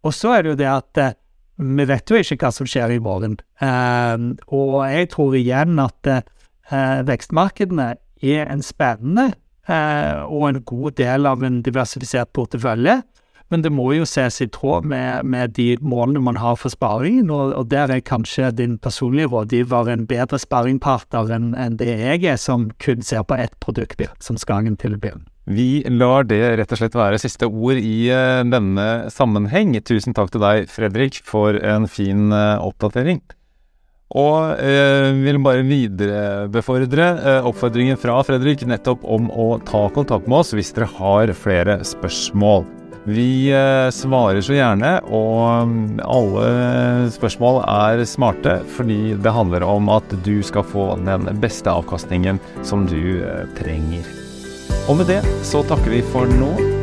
Og 0.04 0.14
så 0.14 0.34
er 0.36 0.44
det 0.44 0.50
jo 0.50 0.60
det 0.60 0.68
at 0.68 1.00
eh, 1.00 1.14
vi 1.58 1.86
vet 1.86 2.10
jo 2.10 2.18
ikke 2.18 2.40
hva 2.42 2.52
som 2.52 2.68
skjer 2.68 2.96
i 2.96 3.00
morgen. 3.04 3.38
Eh, 3.62 4.26
og 4.48 4.80
jeg 4.90 5.10
tror 5.14 5.36
igjen 5.38 5.80
at 5.80 6.10
eh, 6.10 7.04
vekstmarkedene 7.08 7.94
er 8.24 8.52
en 8.52 8.64
spennende 8.64 9.30
eh, 9.32 9.40
og 9.68 10.48
en 10.50 10.62
god 10.68 10.98
del 11.00 11.28
av 11.30 11.44
en 11.44 11.62
diversifisert 11.64 12.34
portefølje. 12.36 13.02
Men 13.54 13.62
det 13.62 13.70
må 13.70 13.92
jo 13.94 14.06
ses 14.10 14.40
i 14.42 14.48
tråd 14.50 14.88
med, 14.90 15.28
med 15.30 15.54
de 15.58 15.76
målene 15.84 16.24
man 16.26 16.40
har 16.42 16.56
for 16.58 16.74
sparingen, 16.74 17.30
og, 17.30 17.52
og, 17.54 17.68
der 17.70 17.92
er 17.94 18.02
kanskje 18.02 18.50
din 18.58 18.80
personlige 18.82 19.30
rådgiver 19.30 19.92
en 19.94 20.08
bedre 20.10 20.40
sparingpartner 20.42 21.30
enn 21.36 21.52
en 21.54 21.78
det 21.78 21.92
jeg 21.92 22.24
er, 22.32 22.40
som 22.42 22.72
kun 22.82 23.06
ser 23.06 23.22
på 23.30 23.38
ett 23.38 23.54
produkt 23.62 24.02
som 24.24 24.40
Skagen 24.42 24.80
tilbyr. 24.80 25.22
Vi 25.46 25.84
lar 25.92 26.26
det 26.26 26.42
rett 26.58 26.74
og 26.74 26.80
slett 26.80 26.96
være 26.96 27.20
siste 27.22 27.46
ord 27.46 27.78
i 27.78 28.08
uh, 28.10 28.42
denne 28.48 29.12
sammenheng. 29.14 29.76
Tusen 29.86 30.16
takk 30.16 30.32
til 30.34 30.42
deg, 30.42 30.70
Fredrik, 30.72 31.20
for 31.28 31.60
en 31.60 31.86
fin 31.92 32.32
uh, 32.32 32.64
oppdatering. 32.64 33.22
Og 34.14 34.62
eh, 34.62 35.10
vil 35.24 35.42
bare 35.42 35.66
viderebefordre 35.66 37.08
eh, 37.18 37.48
oppfordringen 37.50 37.98
fra 37.98 38.20
Fredrik 38.26 38.62
nettopp 38.70 39.08
om 39.10 39.32
å 39.34 39.56
ta 39.66 39.88
kontakt 39.96 40.30
med 40.30 40.44
oss 40.44 40.54
hvis 40.54 40.74
dere 40.76 40.92
har 41.00 41.34
flere 41.38 41.80
spørsmål. 41.88 42.68
Vi 43.10 43.52
eh, 43.52 43.90
svarer 43.92 44.40
så 44.46 44.56
gjerne, 44.56 44.94
og 45.12 45.68
mm, 45.68 46.04
alle 46.08 47.10
spørsmål 47.12 47.60
er 47.66 48.06
smarte 48.08 48.60
fordi 48.78 49.18
det 49.20 49.34
handler 49.36 49.66
om 49.68 49.92
at 49.92 50.16
du 50.24 50.38
skal 50.46 50.64
få 50.64 50.94
den 51.04 51.28
beste 51.44 51.74
avkastningen 51.74 52.40
som 52.64 52.88
du 52.88 53.26
eh, 53.26 53.44
trenger. 53.60 54.08
Og 54.88 55.02
med 55.02 55.12
det 55.12 55.20
så 55.44 55.66
takker 55.68 55.98
vi 55.98 56.06
for 56.14 56.30
nå. 56.40 56.83